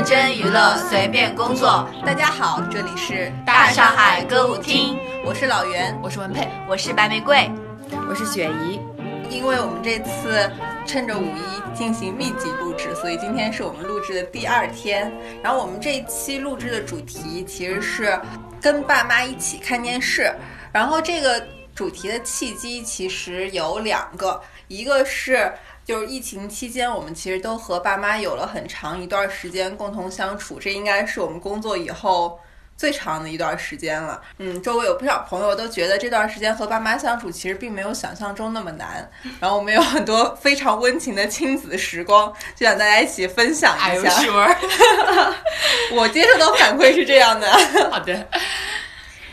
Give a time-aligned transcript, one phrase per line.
[0.00, 1.86] 认真娱乐，随便工作。
[2.06, 7.50] 大家好，这里是大上海歌舞厅，我是老袁，我是文佩，我是白玫瑰，
[8.08, 8.80] 我是雪姨。
[9.28, 10.50] 因为我们这次
[10.86, 15.12] 趁着五一进行密集录制，所以今天是我们录制的第二天。
[15.42, 18.18] 然后我们这一期录制的主题其实是
[18.58, 20.34] 跟爸妈一起看电视。
[20.72, 25.52] 然后这个主题的契机其实有两个，一个是。
[25.90, 32.38] 就是疫情期间，我们其实都和爸妈有了很长一段时间共同相处，这应该是我们工作以后
[32.76, 34.22] 最长的一段时间了。
[34.38, 39.10] 嗯，周围有不少朋友都觉得这段时间和爸妈相处其实并没有想象中那么难。
[39.40, 44.12] 然后我们有很多非常温情的亲子时光，就想大家一起分享一下。
[45.90, 47.50] 我接受到反馈是这样的。
[47.90, 48.28] 好的。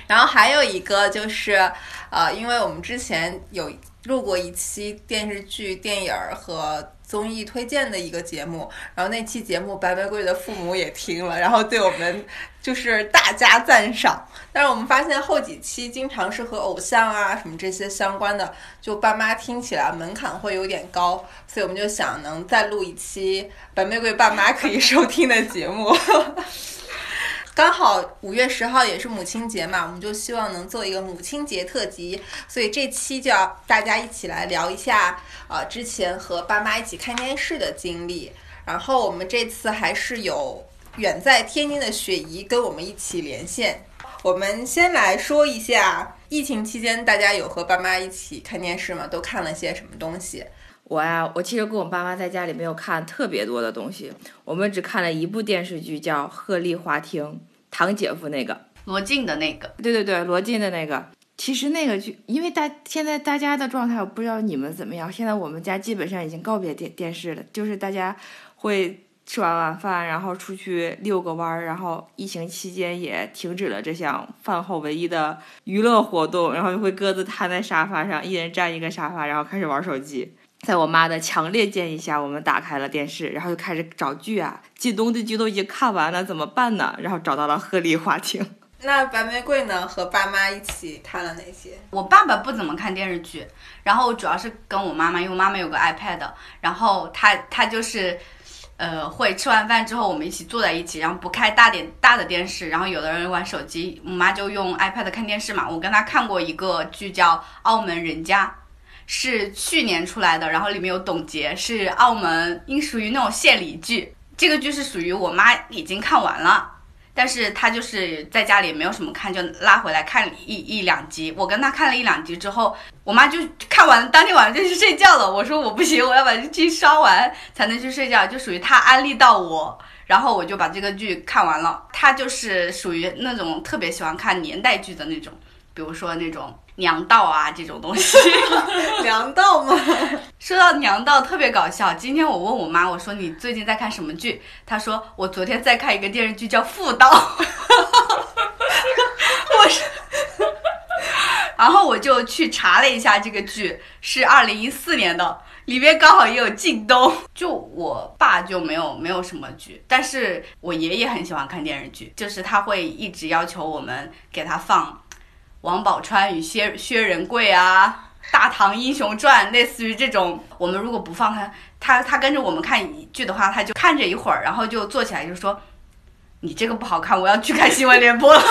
[0.07, 1.71] 然后还有一个就是，
[2.09, 3.71] 呃，因为我们之前有。
[4.07, 12.25] 录过一期电视剧、电影儿和综艺推荐的一个节目，然后那期节目白玫瑰的父母也听了，然后对我们
[12.61, 14.27] 就是大加赞赏。
[14.51, 25.95] 但是我们发现后几期经常是和偶像啊什么这些相关的，就爸妈听起来门槛会有点高，所以我们就想能再录一期白玫瑰爸妈可以收听的节目。
[27.57, 38.31] 刚好五月十号也是母亲节嘛，我们就希望能做一个母亲节特辑，所以这期就要大家一起来聊一下呃，之前和爸妈一起看电视的经历。
[38.63, 40.63] 然后我们这次还是有
[40.97, 43.83] 远在天津的雪姨跟我们一起连线。
[44.21, 49.07] 我们先来说一下疫情期间大家有和爸妈一起看电视吗？
[49.07, 50.43] 都看了些什么东西？
[50.83, 54.11] 我呀，我其实跟我爸妈在家里没有看特别多的东西，
[54.45, 57.23] 我们只看了一部电视剧，叫《鹤唳华亭》，
[57.69, 59.67] 堂姐夫那个罗晋的那个。
[59.83, 61.09] 对对对，罗晋的那个。
[61.37, 65.11] 其实那个剧，因为大现在大家的状态，我不知道你们怎么样。
[65.11, 68.15] 现在我们家基本上已经告别电电视了，就是大家
[68.55, 80.33] 会吃完晚饭，然后出去遛个弯儿，然后疫情期间也停止了这项饭后唯一的娱乐活动，然后就会各自瘫在沙发上，一人占一个沙发，然后开始玩手机。
[80.61, 84.61] 在我妈的强烈建议下，我们打开了电视，然后就开始找剧啊。
[84.75, 86.95] 靳东的剧都已经看完了，怎么办呢？
[86.99, 88.41] 然后找到了《鹤唳华亭》。
[88.81, 89.87] 那白玫瑰呢？
[89.87, 91.71] 和爸妈一起看了哪些？
[91.89, 93.45] 我爸爸不怎么看电视剧，
[93.83, 96.19] 然后主要是跟我妈妈，因为我妈妈有个 iPad，
[96.61, 98.19] 然后她她就是，
[98.77, 105.67] 呃，会吃完饭之后我们一起坐在一起，然后不开大点大的电视，然后有的人玩手机，我妈就用 iPad 看电视嘛。
[105.69, 108.45] 我跟她看过一个剧叫《澳门人家》。
[109.09, 114.13] 是去年出来的，然后里面有董洁，是澳门，应属于那种献礼剧。
[114.35, 116.69] 这个剧是属于我妈已经看完了，
[117.17, 121.33] 但是他就是在家里没有什么看，就拉回来看一一两集。
[121.35, 125.33] 我跟他看了一两集之后，我妈就看完，当天晚上就去睡觉了。
[125.33, 129.75] 我说我不行，我要把这剧刷完才能去睡觉，就属于他安利到我，
[130.05, 131.83] 然后我就把这个剧看完了。
[131.91, 135.33] 他就是属于那种特别喜欢看年代剧的那种，
[135.73, 136.55] 比如说那种。
[136.77, 138.17] 娘道啊，这种东西，
[139.01, 139.75] 娘道吗？
[140.39, 141.93] 说到娘道，特别搞笑。
[141.95, 144.41] 今天我问我妈，我说你最近在看什么剧？
[144.65, 147.09] 她说我昨天在看一个电视剧叫《妇道》。
[149.57, 149.81] 我是，
[151.57, 157.11] 然后我就去查了一下，这个剧是二零一四年的，里面刚好也有靳东。
[157.33, 165.01] 就我爸就没有没有什么剧，但是我爷爷很喜欢看电视剧，就是他会一直要求我们给他放。
[165.67, 175.61] 王宝钏与薛薛仁贵啊，《大唐英雄传》类似于这种，我们如果不放他，他他跟着我们看一剧的话，他就看着一会儿，然后就坐起来就说
[176.39, 178.41] ：“你这个不好看，我要去看新闻联播了。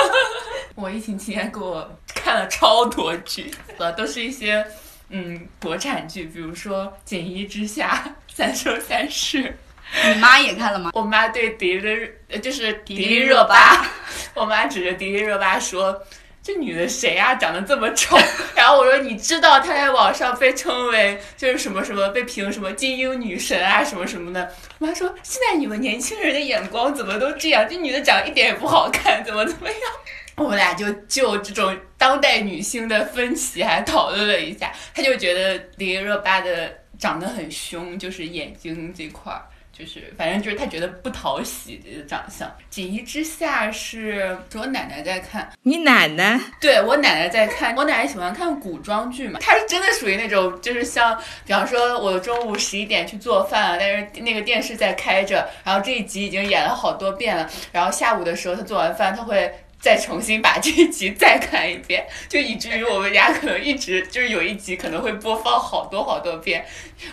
[0.76, 4.62] ”我疫情期间给我看了超多剧，呃，都是一些
[5.08, 8.04] 嗯国产剧，比如说《锦衣之下》
[8.36, 9.44] 《三生三世》。
[10.12, 10.90] 你妈也看了吗？
[10.92, 12.10] 我妈对迪丽
[12.42, 13.86] 就是迪丽热巴，
[14.36, 15.98] 我妈指着迪丽热巴说。
[16.46, 17.34] 这女的谁啊？
[17.34, 18.16] 长得这么丑。
[18.54, 24.48] 然后我说，你知道她在网上被称为就是什么什么被评什么金鹰女神啊什么什么的。
[24.78, 27.66] 我妈说，现在你们年轻人的眼光怎么都这样？
[27.68, 29.78] 这女的长得一点也不好看，怎么怎么样？
[30.38, 34.72] 我们俩就就这种当代女性的分歧还讨论了一下。
[34.94, 39.42] 她就觉得迪丽热巴的长得很凶，就是眼睛这块儿。
[39.76, 42.50] 就是，反正就是他觉得不讨喜的长相。
[42.70, 46.40] 锦衣之下是是我奶奶在看，你奶奶？
[46.60, 49.38] 对我奶奶在看，我奶奶喜欢看古装剧嘛。
[49.40, 51.14] 她是真的属于那种，就是像，
[51.44, 66.64] 比方说我中午十一点去做饭了，但是那个电视在开着，然后这一集已经演了好多遍了，然后下午的时候她做完饭，她会再重新把这一集再看一遍， 就以至于我们家可能一直就是有一集可能会播放好多好多遍。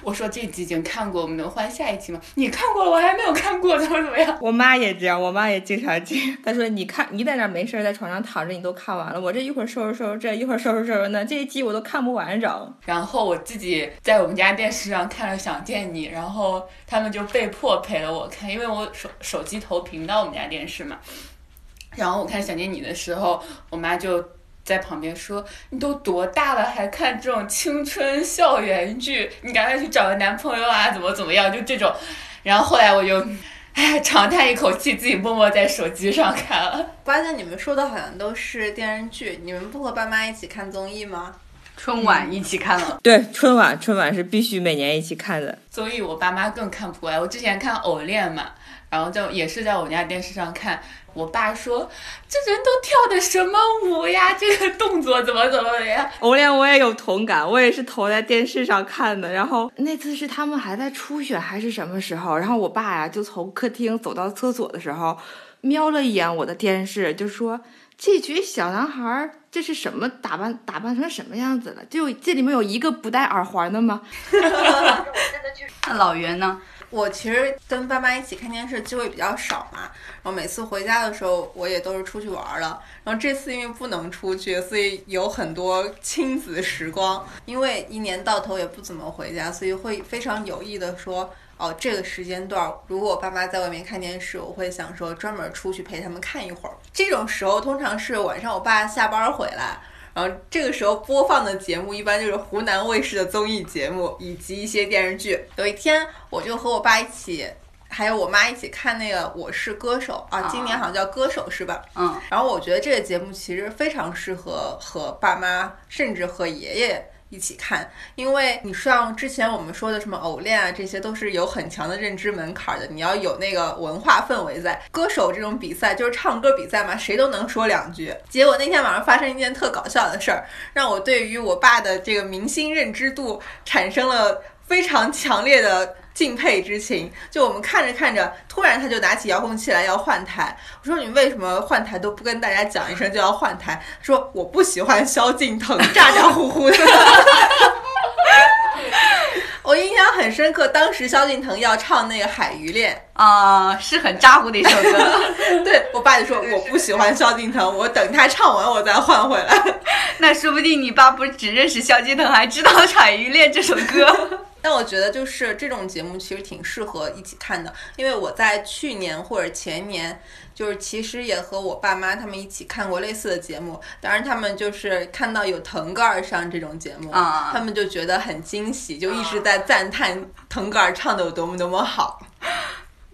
[0.01, 2.21] 我说这集已经看过，我们能换下一集吗？
[2.35, 4.37] 你看过了，我还没有看过，怎么怎么样？
[4.41, 6.37] 我妈也这样，我妈也经常这样。
[6.43, 20.97] 她说：“你看，你在那没事在床上躺着，你都看完了，我这一会儿收拾收拾这，一会儿收拾收拾那，这一集我都看不完整。”然后我自己在我们家电视上看了《想见你》，然后他们就被迫陪了我看，因为我手手机投屏到我们家电视嘛。
[21.95, 24.23] 然后我看《想念你》的时候，我妈就
[24.63, 29.29] 在旁边说：“你都多大了，还看这种青春校园剧？
[29.41, 31.93] 你赶快去找个男朋友啊，怎么怎么样？”就这种。
[32.43, 33.25] 然后后来我就，
[33.73, 36.85] 唉，长叹一口气，自己默默在手机上看了。
[37.03, 41.35] 发现你们说的好像都是电视剧，你们不和爸妈一起看综艺吗？
[41.75, 45.57] 春晚一起看了， 对，春晚春晚是必须每年一起看的。
[45.71, 47.19] 综艺我爸妈更看不过来。
[47.19, 48.51] 我之前看《偶练》嘛，
[48.93, 50.79] 然后就也是在我们家电视上看。
[51.15, 51.89] 我爸说
[52.29, 54.33] ：“这人都跳的什么舞呀？
[54.33, 59.31] 这个动作怎么怎么的呀？”我连我也有同感，我也是投在电视上看的。
[59.31, 62.37] 然后那次是他们还在初选还是什么时候？
[62.37, 65.17] 然后我爸呀就从客厅走到厕所的时候，
[65.61, 67.61] 瞄了一眼我的电视，就说
[67.97, 70.59] ：“这群小男孩这是什么打扮？
[70.65, 71.85] 打扮成什么样子了？
[71.85, 74.01] 就这里面有一个不戴耳环的吗？”
[75.85, 76.59] 那老袁呢？
[76.93, 79.89] 我其实跟爸妈一起看电视机会比较少嘛，
[80.21, 82.79] 然后每次回家的时候，我也都是出去玩了。
[83.03, 87.27] 然后这次因为不能出去，所以有很多亲子时光。
[87.45, 96.75] 因为一年到头也不怎么回家，所以会非常有意的说，哦，这个时间段如果我爸妈在外面看电视，我会想说专门出去陪他们看一会儿。
[96.93, 99.79] 这种时候通常是晚上我爸下班回来。
[100.13, 105.43] 然后这个时候播放的节目一般就是湖南卫视的综艺节目以及一些电视剧。
[105.55, 107.47] 有一天，我就和我爸一起，
[107.89, 111.81] 还有我妈一起看那个《我是歌手》啊，今年好像叫《歌手》是吧？
[111.95, 112.15] 嗯。
[112.29, 117.09] 然后我觉得这个节目其实非常适合和爸妈，甚至和爷爷。
[117.33, 122.85] 一起看，因为你像之前我们说的什么偶恋啊，这些都是有很强的认知门槛的。
[122.85, 124.79] 你要有那个文化氛围在。
[124.91, 128.13] 歌手这种比赛就是唱歌比赛嘛，谁都能说两句。
[128.29, 135.95] 结果那天晚上发生一件特搞笑的事儿，让我对于我爸的这个明星认知度产生了非常强烈的。
[136.13, 140.55] 敬佩之情，就我们看着看着，突然他就拿起遥控器来要换台。
[140.81, 143.81] 我说你为什么换台都不跟大家讲一声就要换台？
[144.01, 146.77] 说我不喜欢萧敬腾咋咋呼呼的。
[149.63, 155.19] 我印象很深刻，当时萧敬腾要唱那个《海鱼恋》啊，是很咋呼的一首歌。
[155.63, 159.79] 对我爸就说我不喜欢萧敬腾，我等他唱完我再换回来。
[160.19, 164.41] 那说不定你爸不只认识萧敬腾，还知道《海鱼恋》这首歌。
[164.63, 170.17] 但我觉得就是这种节目其实挺适合一起看的，因为我在去年或者前年，
[170.55, 173.77] 就是其实也和我爸妈他们一起看过类似的节目。
[173.99, 182.25] 当然，他们就是看到有腾格尔上这种节目，他们就觉得很惊喜，就一直在赞叹腾格尔唱的有多么多么好。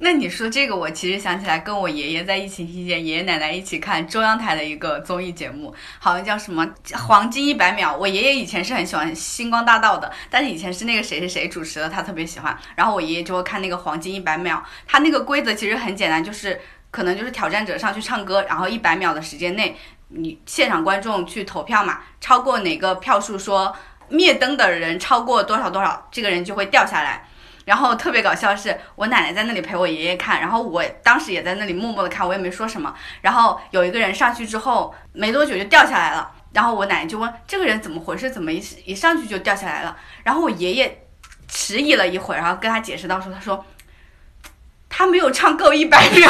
[0.01, 6.65] 那你说这个，我其实想起来，跟我爷爷在疫情期间，爷爷奶奶一起看中央台的一个综艺节目，好像叫什么
[6.97, 7.95] 《黄金一百秒》。
[7.97, 12.57] 我爷爷以前是很喜欢《星光大道》的，但是以前是那个谁谁谁主持的，他特别喜欢。
[12.75, 16.59] 然后我爷爷就会看那个《黄金一百秒》，他那个规则其实很简单，就是
[16.91, 19.75] 可能就是挑战者上去唱歌，然后一百秒的时间内，
[20.07, 23.75] 你现场观众去投票嘛，超过哪个票数说
[24.07, 27.25] 灭灯的人超过多少多少，这个人就会掉下来。
[27.65, 32.93] 然后特别搞笑是，我奶奶在那里陪我爷爷看，然后我当时也在那里默默的看，我也没说什么。
[33.21, 36.31] 然后有一个人上去之后，没多久就掉下来了。
[36.53, 39.95] 然后我奶奶就问这个人怎么回事，怎么一一上去就掉下来了？
[40.23, 41.07] 然后我爷爷
[41.47, 43.65] 迟疑了一会儿，然后跟他解释到说，他说。
[44.99, 46.29] 他没有唱够一百秒，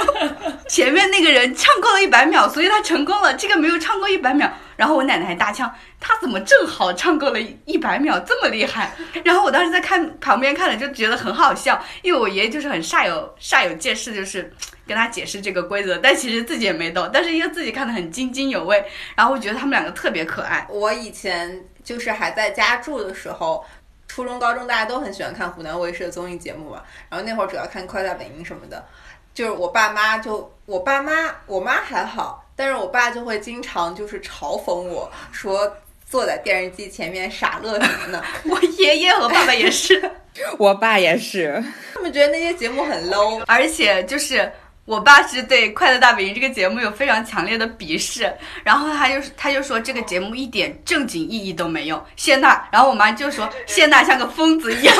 [0.66, 3.34] 前面那个人唱够了一百秒，所以他成功了。
[3.34, 8.96] 这个没有唱够一百秒，然后我奶奶还搭腔，他怎么正好唱够了一百秒，这么厉害？
[9.22, 14.50] 然后我当时在看旁边看了，就觉得很好笑，因为我爷爷就是很煞有煞有介事，就是
[14.86, 18.82] 跟他解释这个规则，但其实自己也没懂，但是因为自己看的很津津有味，
[19.16, 20.66] 然后我觉得他们两个特别可爱。
[20.70, 23.62] 我以前就是还在家住的时候。
[24.18, 28.84] 初中、高中大家都很喜欢看湖南卫视的综艺节目嘛，然后那会儿主要看《快乐大本营》什么的，
[29.32, 31.12] 就是我爸妈就我爸妈
[31.46, 35.72] 我妈还好，但是我爸就会经常就是嘲讽我说
[36.04, 38.24] 坐在电视机前面傻乐什么的。
[38.50, 40.10] 我爷爷和爸爸也是，
[40.58, 41.62] 我爸也是，
[41.94, 44.50] 他们觉得那些节目很 low，而且就是。
[44.88, 48.32] 我爸是对《快乐大本营》这个节目有非常强烈的鄙视，
[48.64, 52.02] 然后他就他就说这个节目一点正经意义都没有。
[52.16, 54.96] 谢娜，然后我妈就说谢娜像个疯子一样。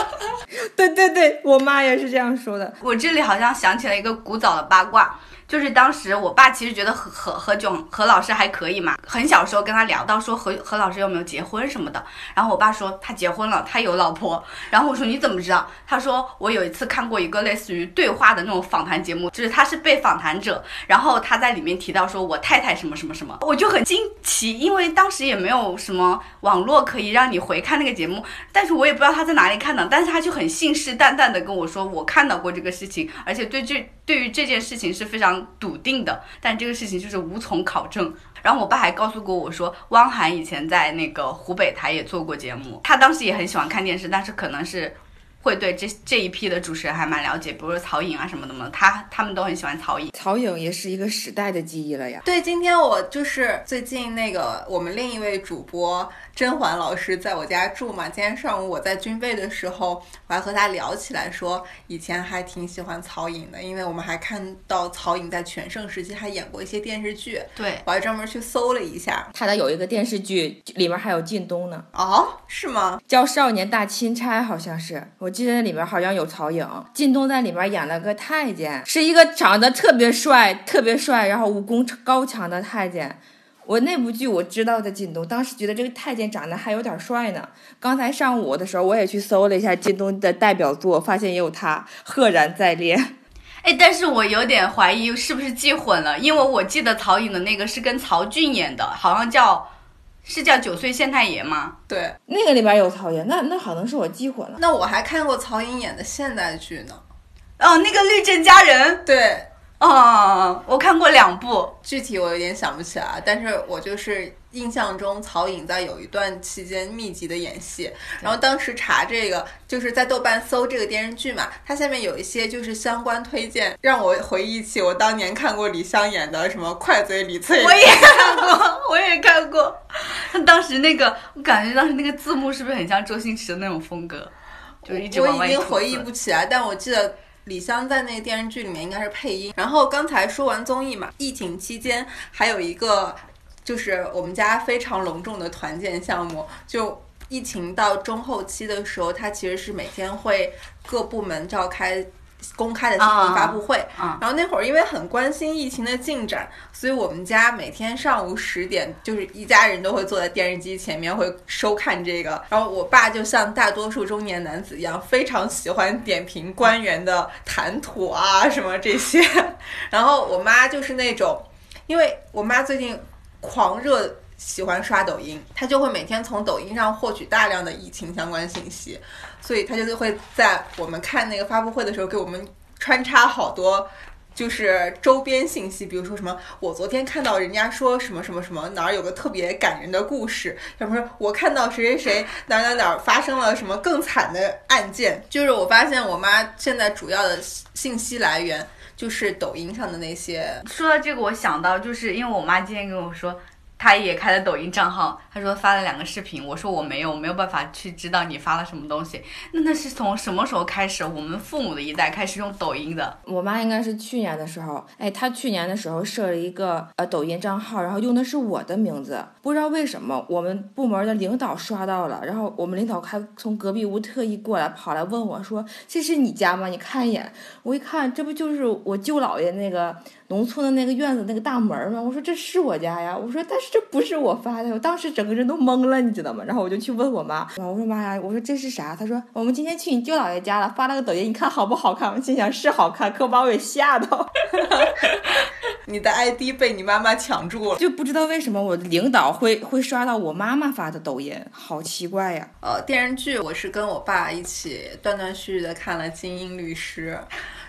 [0.74, 2.72] 对对对，我妈也是这样说的。
[2.80, 5.14] 我这里好像想起了一个古早的八卦，
[5.48, 15.66] 就是当时我爸其实觉得何何何炅何老师还可以嘛，很小时候跟他聊到说何何老师有没有结婚什么的，然后我爸说他结婚了，他有老婆，然后我说你怎么知道？
[15.86, 38.14] 他说我有一次看过一个类似于对话的那种访谈节目，就是他是被访谈者，然后他在里面提到说我太太什么什么什么，我就很惊奇，因为当时也没有什么网络可以让你回看那个节目，但是我也不知道他在哪里看的，但是他就很信誓旦旦的跟我说我看到过这个事情，而且对这对于这件事情是非常笃定的，但这个事情就是无从考证。
[38.42, 44.94] 然后我爸还告诉过我说，汪涵以前在那个湖北台也做过节目，他当时也很喜欢看电视，但是可能是
[45.40, 50.10] 会对这这一批的主持人还蛮了解，比如说曹颖啊什么的嘛，他他们都很喜欢曹颖。
[50.12, 52.20] 曹颖也是一个时代的记忆了呀。
[52.24, 58.08] 对，今天我就是最近那个我们另一位主播甄嬛老师在我家住嘛。
[58.08, 69.28] 今天上午我在军备的时候，我还和他聊起来，说以前还挺喜欢曹颖的，因为我们还看到曹颖在全盛时期还演过一些电视剧，对，我还专门去搜了一下。
[69.32, 73.00] 他的有一个电视剧里面还有靳东呢，哦，是吗？
[73.06, 83.20] 叫《少年大钦差》，好像是，我我记得那里面好像有曹颖，靳东在里面演了个太监，是一个长得特别帅、特别帅，然后武功高强的太监。
[83.66, 87.46] 我那部剧我知道的靳东，当时觉得这个太监长得还有点帅呢。
[87.78, 92.96] 刚才上午的时候，我也去搜了一下靳东的代表作，发现也有他，赫然在列。
[93.60, 99.68] 哎，但是我有点怀疑是不是记混了，因为我记得曹颖的那个是跟曹骏演的，好像叫
[100.28, 101.78] 是叫九岁县太爷吗？
[101.88, 104.58] 对，那个里边有曹颖，那那可能是我记混了。
[104.60, 106.94] 那我还看过曹颖演的现代剧呢。
[107.58, 109.42] 哦，那个《律政佳人》对，
[109.78, 111.68] 哦，我看过两部。
[111.82, 129.76] 具体我有点想不起来，但是我就是印象中曹颖在有一段期间密集的演戏，然后当时查这个就是在豆瓣搜这个电视剧嘛，它下面有一些就是相关推荐，让我回忆起我当年看过李湘演的什么《快嘴李翠》，我也看过，我也看过。
[130.44, 134.28] 当时那个，我感觉当时那个字幕是不是很像周星驰的那种风格？
[134.82, 137.14] 就一直我已经回忆不起来，但我记得
[137.48, 139.52] 李湘在那个电视剧里面应该是配音。
[139.56, 143.16] 然后刚才说完综艺嘛，疫情期间还有一个
[143.64, 147.02] 就是我们家非常隆重的团建项目，就。
[147.30, 150.50] 疫情到中后期的时候，它其实是每天会
[150.86, 152.02] 各部门召开
[152.56, 153.76] 公开的新闻发布会。
[153.96, 162.42] 啊然后那会儿因为很关心疫情的进展，所以我们家每天上午十点，就是一家人都会坐在电视机前面会收看这个。
[162.48, 169.20] 然后我爸就像大多数中年男子一样，非常喜欢点评官员的谈吐啊什么这些。
[169.90, 171.40] 然后我妈就是那种，
[171.86, 172.98] 因为我妈最近
[173.40, 174.14] 狂热。
[174.38, 178.96] 喜欢刷抖音，她就会每天从抖音上获取大量的疫情相关信息，
[179.48, 182.46] 所以她就会在我们看那个发布会的时候给我们
[182.78, 183.88] 穿插好多
[184.34, 197.38] 就是周边信息，比如说什么，我昨天看到人家说什么什么什么哪儿有个特别感人的故事，要不说我看到谁谁谁哪哪哪发生了什么更惨的案件，就是我发现我妈现在主要的
[197.72, 198.64] 信息来源
[198.98, 203.34] 就是抖音上的那些，说到这个，我想到就是因为我妈今天跟我说，
[203.78, 209.22] 他也开了抖音账号，他说发了两个视频，我说我没有，我没有办法去知道你发了什么东西。
[209.52, 213.18] 那那是从什么时候开始，我们父母的一代开始用抖音的？
[213.24, 226.66] 我妈应该是去年的时候，哎，她去年的时候设了一个呃抖音账号，然后用的是我的名字，不知道为什么我们部门的领导刷到了，然后我们领导还从隔壁屋特意过来跑来问我说：“这是你家吗？
[226.66, 227.32] 你看一眼。”
[227.62, 229.96] 我一看，这不就是我舅姥爷那个
[230.28, 232.00] 农村的那个院子那个大门吗？
[232.00, 236.44] 我说这是我家呀，我说但是这不是我发的，我当时整个人都懵了，你知道吗？
[236.46, 238.94] 然后我就去问我妈，我说妈呀，我说这是啥？
[238.94, 242.12] 她说我们今天去你舅姥爷家了，发了个抖音，你看好不好看？
[242.14, 244.30] 我心想是好看，可把我给吓到。
[245.86, 247.78] 你的 ID 被你妈妈抢住了。
[247.78, 252.46] 就不知道为什么我的领导会会刷到我妈妈发的抖音，好奇怪呀！
[252.60, 257.18] 呃，电视剧我是跟我爸一起断断续续的看了《精英律师》，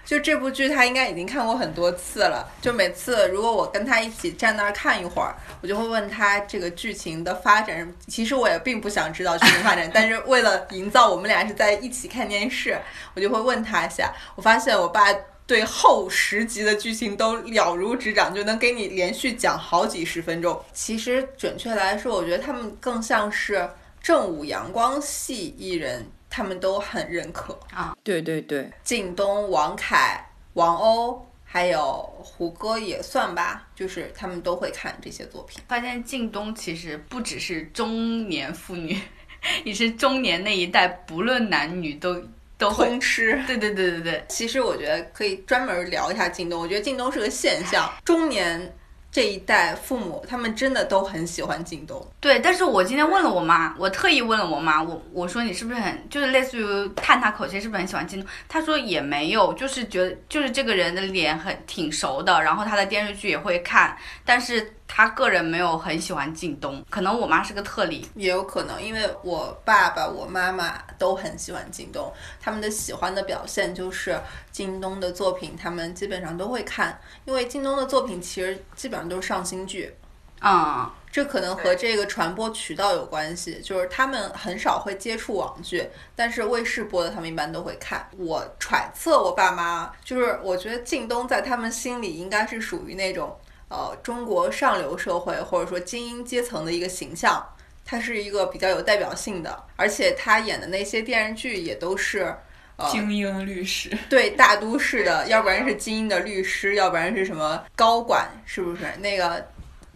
[0.10, 2.52] 就这部剧他应该已经看过很多次了。
[2.60, 7.88] 就每次如果我跟他一起站那儿看一会儿，我就会问他这个剧情的发展。
[8.08, 12.76] 其实我也并不想知道剧情发展，但是为了营造我们俩是在一起看电视，
[13.14, 14.12] 我就会问他一下。
[14.34, 15.06] 我发现我爸。
[15.46, 20.64] 对后十集的剧情都了如指掌，就能给你连续讲好几十分钟。
[20.74, 23.68] 其实准确来说，我觉得他们更像是
[24.00, 27.96] 正午阳光系艺人，他们都很认可啊。
[28.04, 31.88] 对对对，靳东、王凯、王鸥，还有
[32.24, 35.62] 胡歌也算吧，就是他们都会看这些作品。
[35.68, 38.98] 发现靳东其实不只是中年妇女，
[39.66, 42.22] 也是中年那一代，不论男女都
[42.58, 42.86] 都会。
[42.86, 43.42] 通吃。
[43.48, 46.62] 对对对对对，其实我觉得可以专门聊一下靳东。
[46.62, 48.76] 我觉得靳东是个现象，中年
[49.12, 52.06] 这一代父母他们真的都很喜欢靳东。
[52.20, 58.30] 对，但是我今天问了我妈，我特意问了我妈，我我说你是不是很就是类似于探他口气，是不是很喜欢靳东？
[58.48, 68.06] 她说也没有，就是觉得就是这个人的脸很挺熟的，然后他的电视剧也会看，但是他个人没有很喜欢靳东，可能我妈是个特例。
[68.16, 74.20] 也有可能，因为我爸爸、我妈妈都很喜欢靳东，他们的喜欢的表现就是
[74.52, 79.96] 靳东的作品，他们基本上都会看，因为靳东的作品其实基本上都是上新剧，
[80.42, 88.10] 嗯，这可能和这个传播渠道有关系，就是他们很少会接触网剧，但是卫视播的他们一般都会看。
[88.18, 93.38] 我揣测我爸妈，就是我觉得靳东在他们心里应该是属于那种
[93.70, 97.42] 呃中国上流社会或者说精英阶层的一个形象，
[97.86, 102.36] 他是一个比较有代表性的，而且他演的那些电视剧也都是。
[102.82, 108.86] 呃，精英律师，对大都市的， 要不然是精英的律师，要不然是什么高管，是不是？
[109.02, 109.46] 那个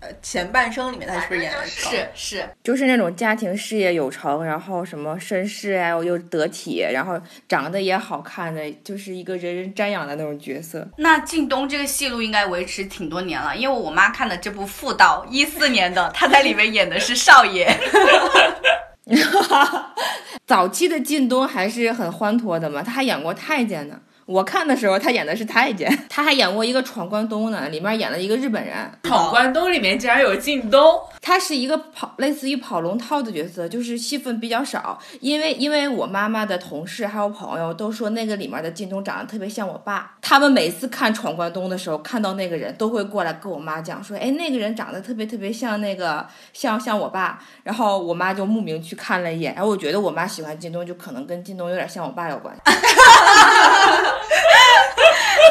[0.03, 7.17] 呃，前半生里面他是不是演的是是，就是那种家庭事业有成，然后什么绅士啊，又得体，然后
[7.47, 10.85] 长得也好看的，就是一个人人瞻仰的那种角色。
[10.97, 17.73] 那靳东这个戏路应该维持挺多年了，因为我妈看的这部《妇道》一四年的，他在里面演的是少爷。
[20.45, 24.01] 早期的靳东还是很欢脱的嘛，他还演过太监呢。
[24.25, 28.75] 我看的时候，他演的是太监， 他还演过一个闯关东呢，里面演了一个日本人。
[29.03, 30.81] 闯关东里面竟然有靳东，
[31.21, 34.97] 他是一个跑类似于跑龙套的角色，就是戏份比较少。
[35.19, 47.39] 因为因为我妈妈的同事还有朋友都说那个里面的靳东长得特别像我爸，他们每次看闯关东的时候看到那个人都会过来跟我妈讲说，哎，那个人长得特别特别像那个像像我爸。
[47.63, 52.61] 然后我妈就慕名去看了一眼，然后我觉得我妈喜欢靳东就可能跟靳东有点像我爸有关系。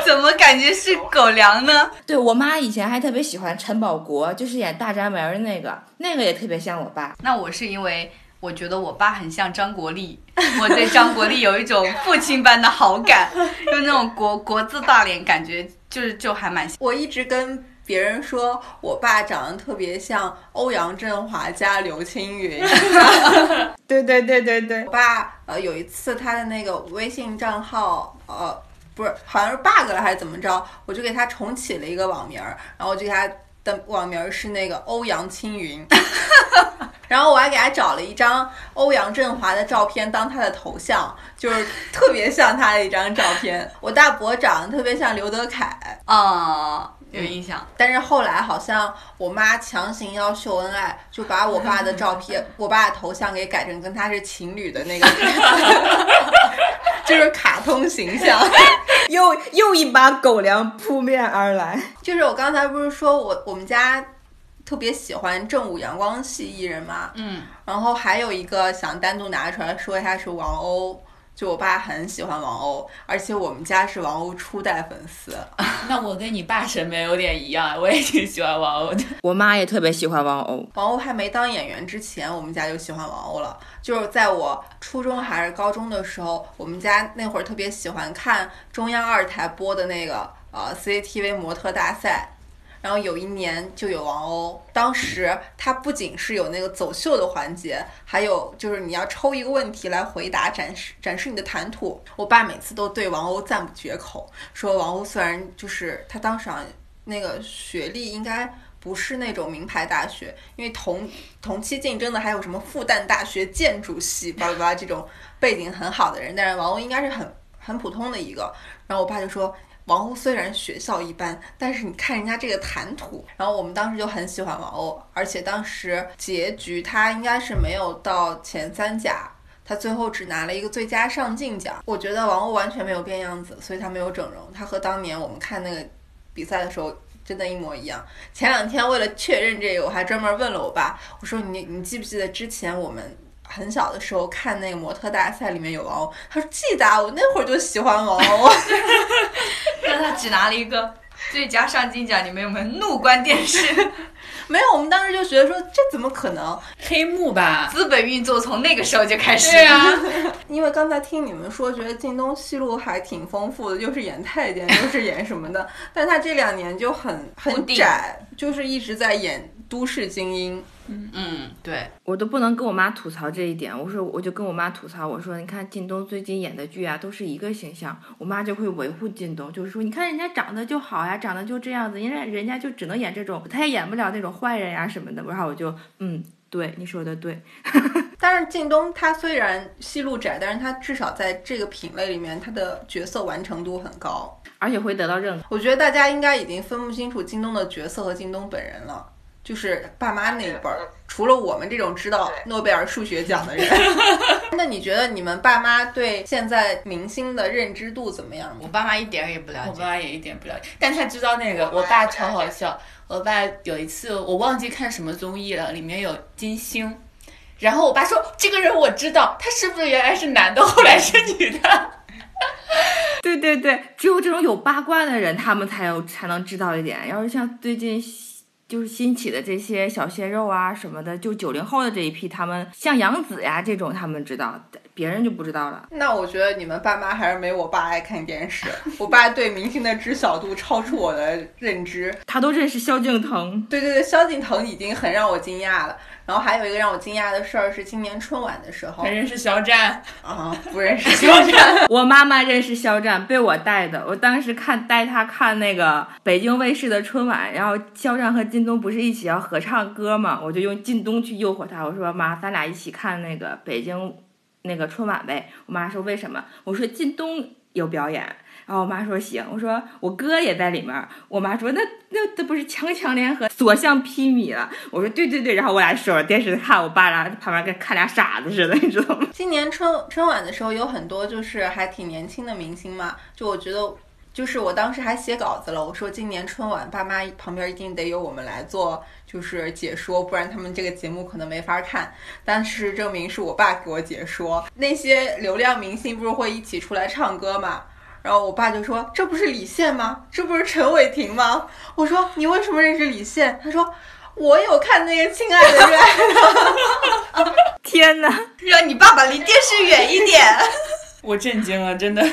[0.05, 1.91] 怎么感觉是狗粮呢？
[2.07, 7.15] 对我妈以前还特别喜欢陈宝国，就是演大宅门的那个，那个也特别像我爸。
[7.23, 10.19] 那我是因为我觉得我爸很像张国立，
[10.61, 13.31] 我对张国立有一种父亲般的好感，
[13.71, 16.77] 就那种国国字大脸，感觉就是就还蛮像。
[16.81, 22.63] 我一直跟别人说我爸长得特别像欧阳震华加刘青云。
[23.87, 28.57] 对对对对对我，爸呃有一次他的那个微信账号呃
[28.95, 33.29] 不是好像是 bug 了还是怎么着，我就给他重启了一个网名儿，然后我就给他
[33.65, 35.87] 的网名儿是那个欧阳青云。
[37.09, 43.71] 然后我还给他找了一张欧阳震华的照片当他的头像，就是特别像他的一张照片。
[43.81, 47.65] 我大伯长得特别像刘德凯，啊、有印象。
[47.77, 55.07] 但是后来好像我妈强行要秀恩爱，就把我爸的照片、 我爸的头像给改成跟他是情侣的那个，
[57.07, 58.41] 就是卡通形象。
[59.09, 61.79] 又又一把狗粮扑面而来。
[62.01, 64.03] 就是我刚才不是说我我们家
[64.65, 70.97] 特别喜欢正午阳光系艺人嘛，嗯，然后还有一个想单独拿出来说一下是王鸥。
[71.35, 75.37] 就我爸很喜欢王鸥，而且我们家是王鸥初代粉丝。
[75.89, 79.05] 那我跟你爸审美有点一样，我也挺喜欢王鸥的。
[79.23, 83.59] 我妈也特别喜欢王鸥，王鸥还没当演员之前，我们家就喜欢王鸥了。
[83.81, 92.29] 就是在我初中还是高中的时候，我们家那会儿特别喜欢看中央二台播的那个呃 CCTV 模特大赛。
[92.83, 102.03] 然后有一年就有王鸥，当时它不仅是有那个走秀的环节，还有就是你要抽一个问题来回答，展示展示你的谈吐。
[102.17, 106.67] 我爸每次都对王鸥赞不绝口，说王鸥虽然就是他当时好像
[107.05, 111.09] 那个学历应该不是那种名牌大学，因为同
[111.41, 118.53] 同期竞争的还有什么复旦大学建筑系巴拉巴拉这种背景很好的人，但是王鸥应该是很很普通的一个。
[118.89, 119.55] 然后我爸就说。
[119.87, 129.29] 王鸥虽然学校一般，但是你看人家这个谈吐，然后我们当时就很喜欢王鸥，而且当时结局他应该是没有到前三甲，
[129.65, 131.83] 他最后只拿了一个最佳上镜奖。
[131.85, 135.85] 我觉得王鸥完全没有变样子，所以他没有整容，他和当年我们看那个
[136.33, 138.05] 比赛的时候真的一模一样。
[138.33, 143.17] 前两天为了确认这个，我还专门问了我爸，我说你你记不记得之前我们
[143.55, 146.13] 很小的时候看那个模特大赛里面有王鸥？
[146.31, 148.53] 他说记得啊，我那会儿就喜欢王鸥。
[149.87, 150.93] 但他只拿了一个
[151.31, 153.59] 最佳上镜奖，你们有没有怒关电视？
[154.49, 156.59] 没有，我们当时就觉得说这怎么可能？
[156.79, 157.71] 黑幕吧？
[157.73, 159.51] 资本运作从那个时候就开始。
[159.51, 159.99] 对啊，
[160.49, 170.63] 因为刚才听你们说，觉得靳东戏路还挺丰富的，又是演太监，又是演什么的，但他这两年就很很窄，就是一直在演都市精英。
[170.89, 173.77] 嗯，对，我都不能跟我妈吐槽这一点。
[173.79, 177.97] 我说，我就跟我妈吐槽，我说，你看靳东最近演的剧啊，都是一个形象。
[178.19, 185.23] 我妈就会维护靳东，就是说，你看人家长得就好呀，长得就这样子，人家人家就只能演这种，他也演不了那种坏人呀什么的。
[185.23, 187.41] 然后我就，嗯，对，你说的对。
[188.19, 195.47] 但是靳东他虽然戏路窄，但是他至少在这个品类里面，他的角色完成度很高，而且会得到认可。
[195.49, 199.12] 我觉得大家应该已经分不清楚靳东的角色和靳东本人了。
[199.45, 203.69] 就是爸妈那一辈儿，除了我们这种知道诺贝尔数学奖的人，
[204.57, 208.57] 那你觉得你们爸妈对现在明星的认知度怎么样？
[208.61, 212.81] 我爸妈一点也不了解，我爸妈也一点不了解，但他知道那个，我爸超好笑。
[213.09, 216.97] 我爸有一次我忘记看什么综艺了，里面有金星，
[217.59, 221.91] 然后我爸说这个人我知道，他是不是原来是男的，后来是女的？
[223.23, 227.09] 对对对，只有这种有八卦的人，他们才有才能知道一点。
[227.09, 228.01] 要是像最近。
[228.73, 234.59] 就是新起的这些小鲜肉啊什么的，就九零后的这一批，他们像杨紫呀这种，他们知道，
[234.95, 235.87] 别人就不知道了。
[235.91, 238.69] 那我觉得你们爸妈还是没我爸爱看电视。
[238.97, 243.61] 我爸对明星的知晓度超出我的认知，他都认识萧敬腾。
[243.69, 245.95] 对对对，萧敬腾已经很让我惊讶了。
[246.25, 251.87] 然后还有一个让我惊讶的事儿是，今年春晚的时候，认识肖战啊，不认识 肖战。
[251.91, 254.05] 我妈妈认识肖战，被我带的。
[254.07, 264.17] 我当时看带他看那个北京卫视的春晚，然后肖战和靳东不是一起要合唱歌嘛，我就用靳东去诱惑他，我说妈，咱俩一起看那个北京
[264.63, 265.51] 那个春晚呗。
[265.67, 266.45] 我妈说为什么？
[266.65, 268.37] 我说靳东有表演。
[268.67, 271.09] 然后我妈说行，我说我哥也在里面。
[271.29, 274.71] 我妈说那那这不是强强联合，所向披靡了。
[274.91, 275.55] 我说对对对。
[275.55, 279.29] 然后我俩守着电视看，我爸俩旁边跟看俩傻子似的，你知道吗？
[279.33, 283.95] 今年春春晚的时候有很多就是还挺年轻的明星嘛，就我觉得
[284.33, 292.15] 就是我当时还写稿子了，我说今年春晚爸妈旁边一定得有我们来做就是解说，不然他们这个节目可能没法看。
[292.45, 297.83] 但事实证明是我爸给我解说，那些流量明星不是会一起出来唱歌嘛？
[298.23, 300.25] 然后我爸就说：“这不是李现吗？
[300.31, 303.93] 这不是陈伟霆吗？”我说：“你为什么认识李现？”他说
[304.37, 306.25] ：“我有看那个《亲爱的热爱的》。
[307.83, 308.41] ”天哪！
[308.59, 310.41] 让你爸爸离电视远一点。
[311.23, 312.25] 我震惊了，真的，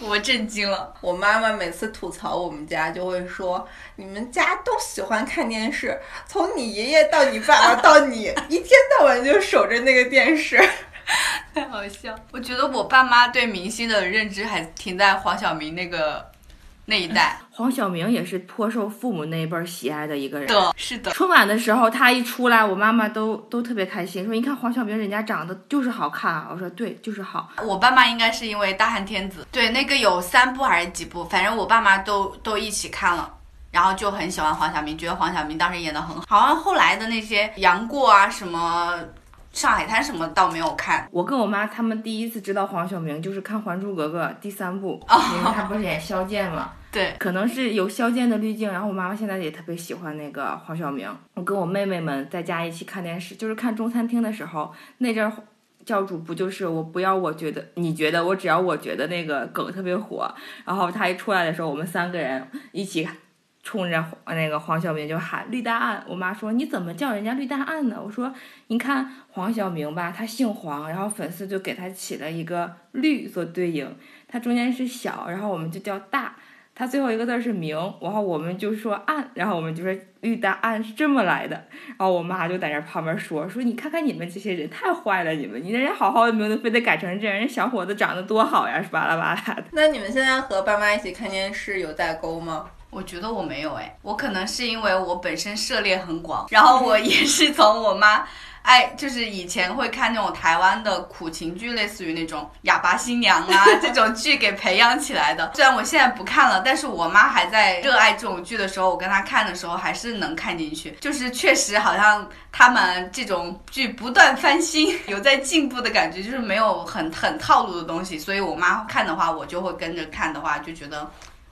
[0.00, 0.94] 我震惊了。
[1.00, 10.62] 我妈妈每次吐槽我们家，就会说：“你们家都喜欢看电视，从你爷爷到你爸爸到你，一天到晚就守着那个电视。”
[11.56, 12.14] 太 好笑！
[12.32, 16.22] 我觉得我爸妈对明星的认知还停在黄晓明那个
[16.84, 17.40] 那一代。
[17.50, 20.46] 黄晓明也是颇受父母那一辈喜爱的一个人。
[20.46, 21.10] 的，是的。
[21.12, 33.32] 春晚的时候他一出来，我妈妈都都特别开心，说：“你看黄晓明，人家长得就是好看啊。”我说：“对，就是好。”我爸妈应该是因为《大汉天子》，对那个有三部还是几部，反正我爸妈都都一起看了，
[33.72, 36.22] 然后就很喜欢黄晓明，觉得黄晓明当时演的很好。
[36.28, 38.94] 好像后来的那些杨过啊什么。
[39.56, 45.02] 上海滩什么倒没有看，我跟我妈他们第一次知道黄晓明就是看《还珠格格》第三部，
[45.34, 46.72] 因为他不是演萧剑嘛。
[46.92, 51.08] 对，可能是有萧剑的滤镜，然后我妈妈现在也特别喜欢那个黄晓明。
[51.32, 55.32] 我跟我妹妹们在家一起看电视，就是看中餐厅的时候，那阵儿
[55.86, 60.30] 教主不就是我不要我觉得你觉得我只要我觉得那个梗特别火，
[60.66, 63.08] 然后他一出来的时候，我们三个人一起。
[63.66, 68.00] 冲着那个黄晓明就喊绿大案，我妈说你怎么叫人家绿大案呢？
[68.00, 68.32] 我说
[68.68, 73.92] 你看黄晓明吧，他姓黄，然后粉丝就给他起了一个绿做对应，
[74.28, 76.36] 他中间是小，然后我们就叫大，
[76.76, 81.56] 他最后一个字是明，然后我们就说案，然后我们就说绿大案是这么来的。
[81.88, 89.64] 然后我妈就在那旁边说说你看看你们这些人太坏了，你们你人家好好的名字非得改成这样，人小伙子长得多好呀，是巴拉巴拉的。
[89.74, 92.70] 那你们现在和爸妈一起看电视有代沟吗？
[92.96, 98.26] 我觉得我没有哎，我可能是因为我本身涉猎很广，然后我也是从我妈
[98.62, 105.52] 爱，就是以前会看那种台湾的苦情剧，类似于那种哑巴新娘啊 这种剧给培养起来的。
[105.54, 110.92] 虽然我现在不看了，但是我妈还在热爱这种剧的时候，我跟她看的时候还是能看进去。
[110.92, 118.18] 就是确实好像他们这种剧不断翻新， 有在进步的感觉，就是没有很很套路的东西。
[118.18, 121.06] 所以我妈看的话，我就会跟着看的话，就觉得。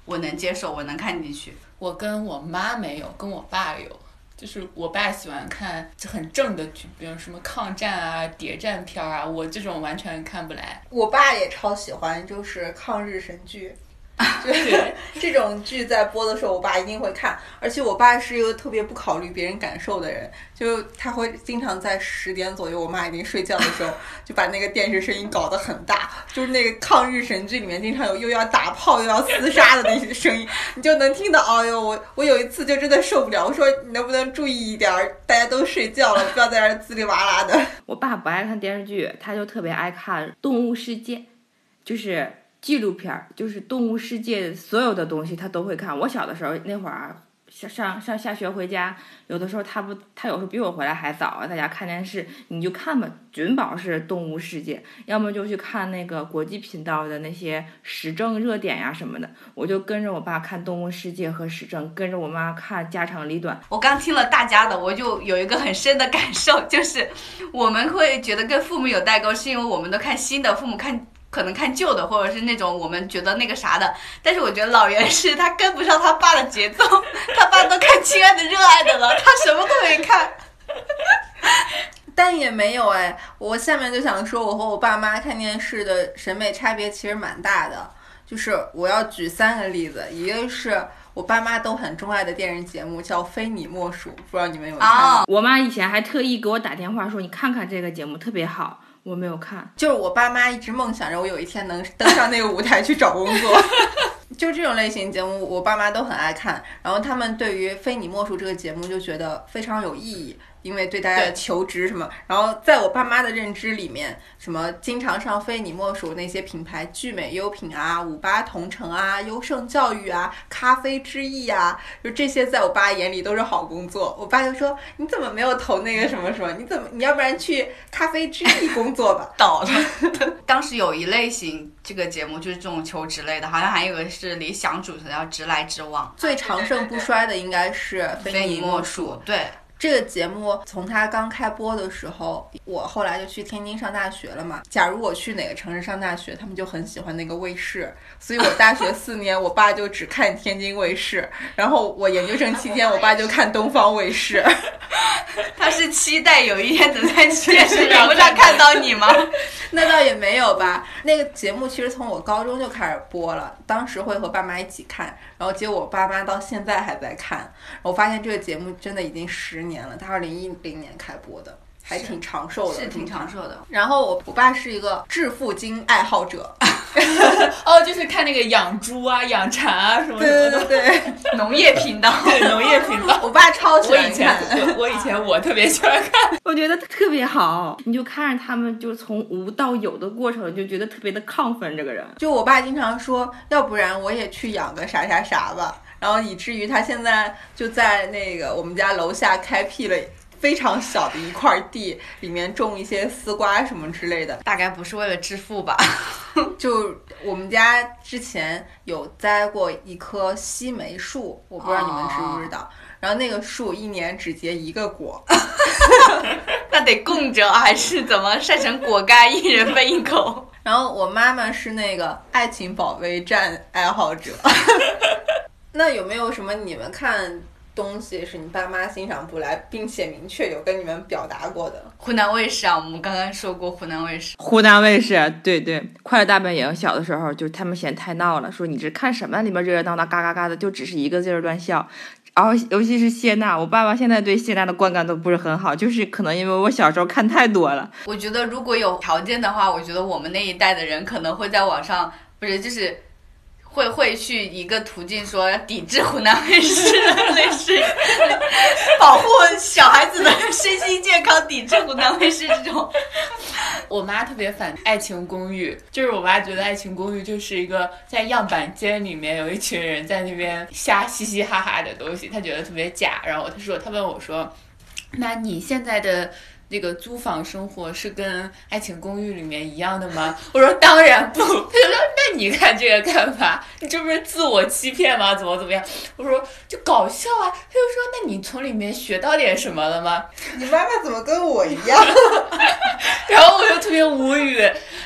[0.04, 1.54] 我能接受，我能看进去。
[1.78, 4.00] 我跟我妈没有，跟我爸有。
[4.36, 10.82] 就是我爸喜欢看就很正的剧，比如什么抗战啊、谍战片啊，我这种完全看不来。
[10.90, 13.72] 我爸也超喜欢，就是抗日神剧。
[14.44, 17.36] 就是，这种剧在播的时候，我爸一定会看。
[17.58, 23.92] 而且我爸是一个特别不考虑别人感受的人，就他会经常在十点左右，我妈已经睡觉的时候，
[24.24, 30.46] 就把那个电视声音搞得很大， 就是那个抗日神剧里面经常有又要打炮又要厮杀的那些声音，
[30.76, 31.40] 你就能听到。
[31.40, 34.92] 哎呦，我我有一次就真的受不了，我说你能不能注意一点？
[35.26, 37.60] 大家都睡觉了，不要在这儿滋里哇啦的。
[37.86, 41.16] 我爸不爱看电视剧，他就特别爱看《动物世界》，
[41.84, 42.30] 就是
[42.64, 45.98] 纪录片儿，就是动物世界所有的东西他都会看。
[45.98, 47.14] 我小的时候那会儿，
[47.50, 48.96] 上上上下学回家，
[49.26, 59.28] 有的时候他不，他有时候比我回来还早啊，在家看电视，你就看吧，准保是动物世界，要么就去看那个国际频道的那些时政热点呀什么的。
[59.52, 63.60] 我就跟着我爸看动物世界和时政，跟着我妈看家长里短。
[63.68, 67.06] 我刚听了大家的，我就有一个很深的感受，就是
[67.52, 73.92] 我们会觉得跟父母有代沟，是因为我们都看新的，父母看可能看旧的，或者是那种我们觉得那个啥的。
[74.22, 76.84] 但是我觉得老袁是他跟不上他爸的节奏，
[77.36, 80.32] 他爸都看《亲爱的热爱的》了， 他什么都没看。
[82.14, 87.90] 但也没有哎，我下面就想说，我和我爸妈看电视的审美差别其实蛮大的。
[88.24, 95.06] 就是我要举三个例子，一个是我爸妈都很钟爱的电视节目，叫《非你莫属》，不知道你们有没有看过？
[95.06, 99.70] 啊，我妈以前还特意给我打电话说：“你看看这个节目特别好。”我没有看。
[99.76, 103.62] 就是我爸妈一直梦想着我有一天能登上那个舞台去找工作。
[104.36, 106.60] 就这种类型节目，我爸妈都很爱看。
[106.82, 112.10] 然后他们对于《非你莫属》这个节目就觉得非常有意义，因为对大家的求职什么。
[112.26, 124.16] 然后在我爸妈的认知里面，什么经常上《非你莫属》那些品牌，聚美优品啊、五八同城啊、优胜教育啊、咖啡之翼啊，就这些在我爸眼里都是好工作。
[124.18, 126.50] 我爸就说：“你怎么没有投那个什么什么？
[126.58, 129.68] 你怎么你要不然去咖啡之翼工作吧？” 倒了。
[130.46, 139.20] 当时有一类型这个节目就是这种求职类的，好像还有一个是理想主持的，叫《直来直往最长盛不衰的应该是》，非你莫属。。
[139.24, 144.62] 对，这个节目从它刚开播的时候，我后来就去天津上大学了嘛。
[144.70, 154.42] 假如我去哪个城市上大学，他们就很喜欢那个卫视，所以我大学四年，我爸就只看天津卫视，然后我研究生期间，我爸就看东方卫视。
[155.56, 159.08] 他是期待有一天能在 电视屏幕上看到你吗？
[159.72, 160.86] 那倒也没有吧。
[161.02, 165.06] 那个节目其实从我高中就开始播了，当时会和爸妈一起看，
[165.36, 167.52] 然后结果我爸妈到现在还在看。
[167.82, 173.58] 我发现这个节目真的已经十年了，他二零一零年开播的，还挺长寿的，是挺长寿的。
[173.68, 176.54] 然后我我爸是一个致富经爱好者，
[177.66, 183.20] 哦，就是看那个养猪啊、养蚕啊什么什么对的， 对对，农业频道，对农业频道。
[183.22, 184.60] 我爸超喜我以前欢看。
[184.60, 191.76] 我我以前我特别喜欢看，我觉得特别好，你就看着他们就从无到有的过程，就觉得特别的亢奋。
[191.76, 199.96] 这个人，就我爸经常说，要不然我也去养个啥啥啥吧，然后以至于他现在就在那个我们家楼下开辟了。
[200.40, 204.36] 非常小的一块地，里面种一些丝瓜什么之类的。
[204.44, 205.74] 大概不是为了致富吧？
[206.58, 212.68] 就我们家之前有栽过一棵西梅树，我不知道你们知不知道。
[213.00, 215.24] 然后那个树一年只结一个果，
[216.70, 220.46] 那得供着还是怎么晒成果干，一人分一口？
[220.62, 224.32] 然后我妈妈是那个爱情保卫战爱好者。
[225.76, 227.40] 那有没有什么你们看
[227.74, 231.84] 东西是你爸妈欣赏不来，并且明确有跟你们表达过的？
[231.96, 234.36] 湖南卫视啊，我们刚刚说过湖南卫视。
[234.38, 239.42] 湖南卫视，对对，《快乐大本营》小的时候就他们嫌太闹了，说你这看什么？
[239.42, 241.84] 里面热热闹闹，嘎嘎嘎的，就只是一个劲儿乱笑。
[242.36, 247.90] 然后尤其是谢娜，我爸爸现在对谢娜的观感都不是很好，就是可能因为我小时候看太多了。
[248.06, 252.96] 我觉得如果有条件的话，我觉得我们那一代的人可能会在网上，不是就是。
[253.74, 256.92] 会会去一个途径说抵制湖南卫视，
[257.34, 257.76] 类似
[259.00, 259.26] 保护
[259.58, 262.88] 小孩子的身心健康，抵制湖南卫视这种。
[263.88, 273.20] 我妈特别反《爱情公寓》，就是我妈觉得《爱情公寓》就是一个在样板间里面有一群人在那边瞎嘻嘻哈哈的东西，她觉得特别假。
[273.26, 274.48] 然后她说，她问我说
[275.10, 276.32] ：“那你现在的？”
[276.68, 280.36] 那个租房生活是跟《爱情公寓》里面一样的吗？
[280.52, 281.40] 我说当然不。
[281.40, 283.60] 他就说那你看这个干嘛？
[283.80, 285.34] 你这不是自我欺骗吗？
[285.34, 285.82] 怎么怎么样？
[286.16, 287.50] 我说就搞笑啊。
[287.50, 290.24] 他就说那你从里面学到点什么了吗？
[290.56, 292.04] 你妈妈怎么跟我一样？
[293.28, 294.58] 然后我就特别无语，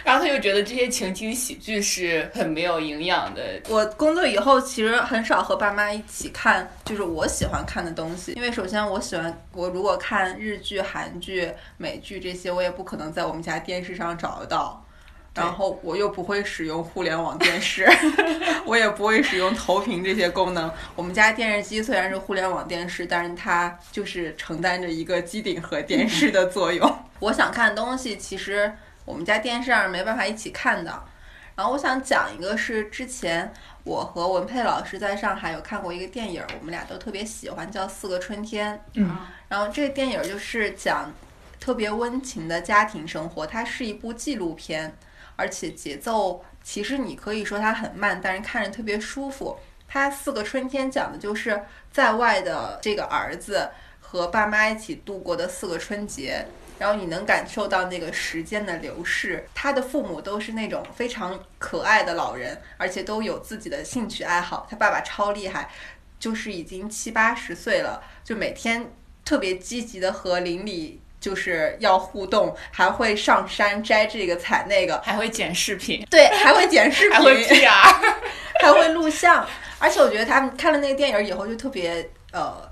[0.05, 3.43] 然后他就觉得这些情景喜剧是很没有营养的。
[3.69, 8.33] 我工作以后其实很少和爸妈一起看，就是我喜欢看的东西。
[8.33, 14.85] 因为首先我喜欢，我如果看日剧、韩剧、美剧这些，我也不可能在我们家电视上找得到。
[15.35, 17.89] 然后我又不会使用互联网电视，
[18.67, 20.69] 我也不会使用投屏这些功能。
[20.97, 26.93] 我们家电视机虽然是互联网电视，但是它就是承担着一个机顶盒电视的作用。
[27.21, 28.73] 我想看的东西，其实
[29.05, 31.01] 我们家电视上没办法一起看的。
[31.55, 33.53] 然后我想讲一个，是之前
[33.85, 38.75] 我和文佩老师在上海有看过一个电影，我们俩都特别喜欢，叫《四个春天》。
[38.95, 39.17] 嗯，
[39.49, 41.13] 然后这个电影就是讲
[41.61, 44.97] 特别温情的家庭生活，它是一部纪录片，
[45.37, 49.59] 而且节奏其实你可以说它很慢，但是看着特别舒服。
[49.87, 56.47] 它《四个春天》讲的就是在外的这个儿子和爸妈一起度过的四个春节。
[56.79, 59.45] 然后你能感受到那个时间的流逝。
[59.53, 64.65] 他的父母都是那种非常可爱的老人，而且都有自己的兴趣爱好。
[64.71, 65.69] 他爸爸超厉害，
[66.21, 68.93] 就是已经七八十岁了，就每天
[69.25, 77.95] 特别积极的和邻里就是要互动，还会上山摘这个采那个，还会剪视频，对，还会剪视频， 还会 PR，
[78.63, 79.47] 还会录像。
[79.79, 82.69] 而且我觉得他们看了那个电影以后就特别呃。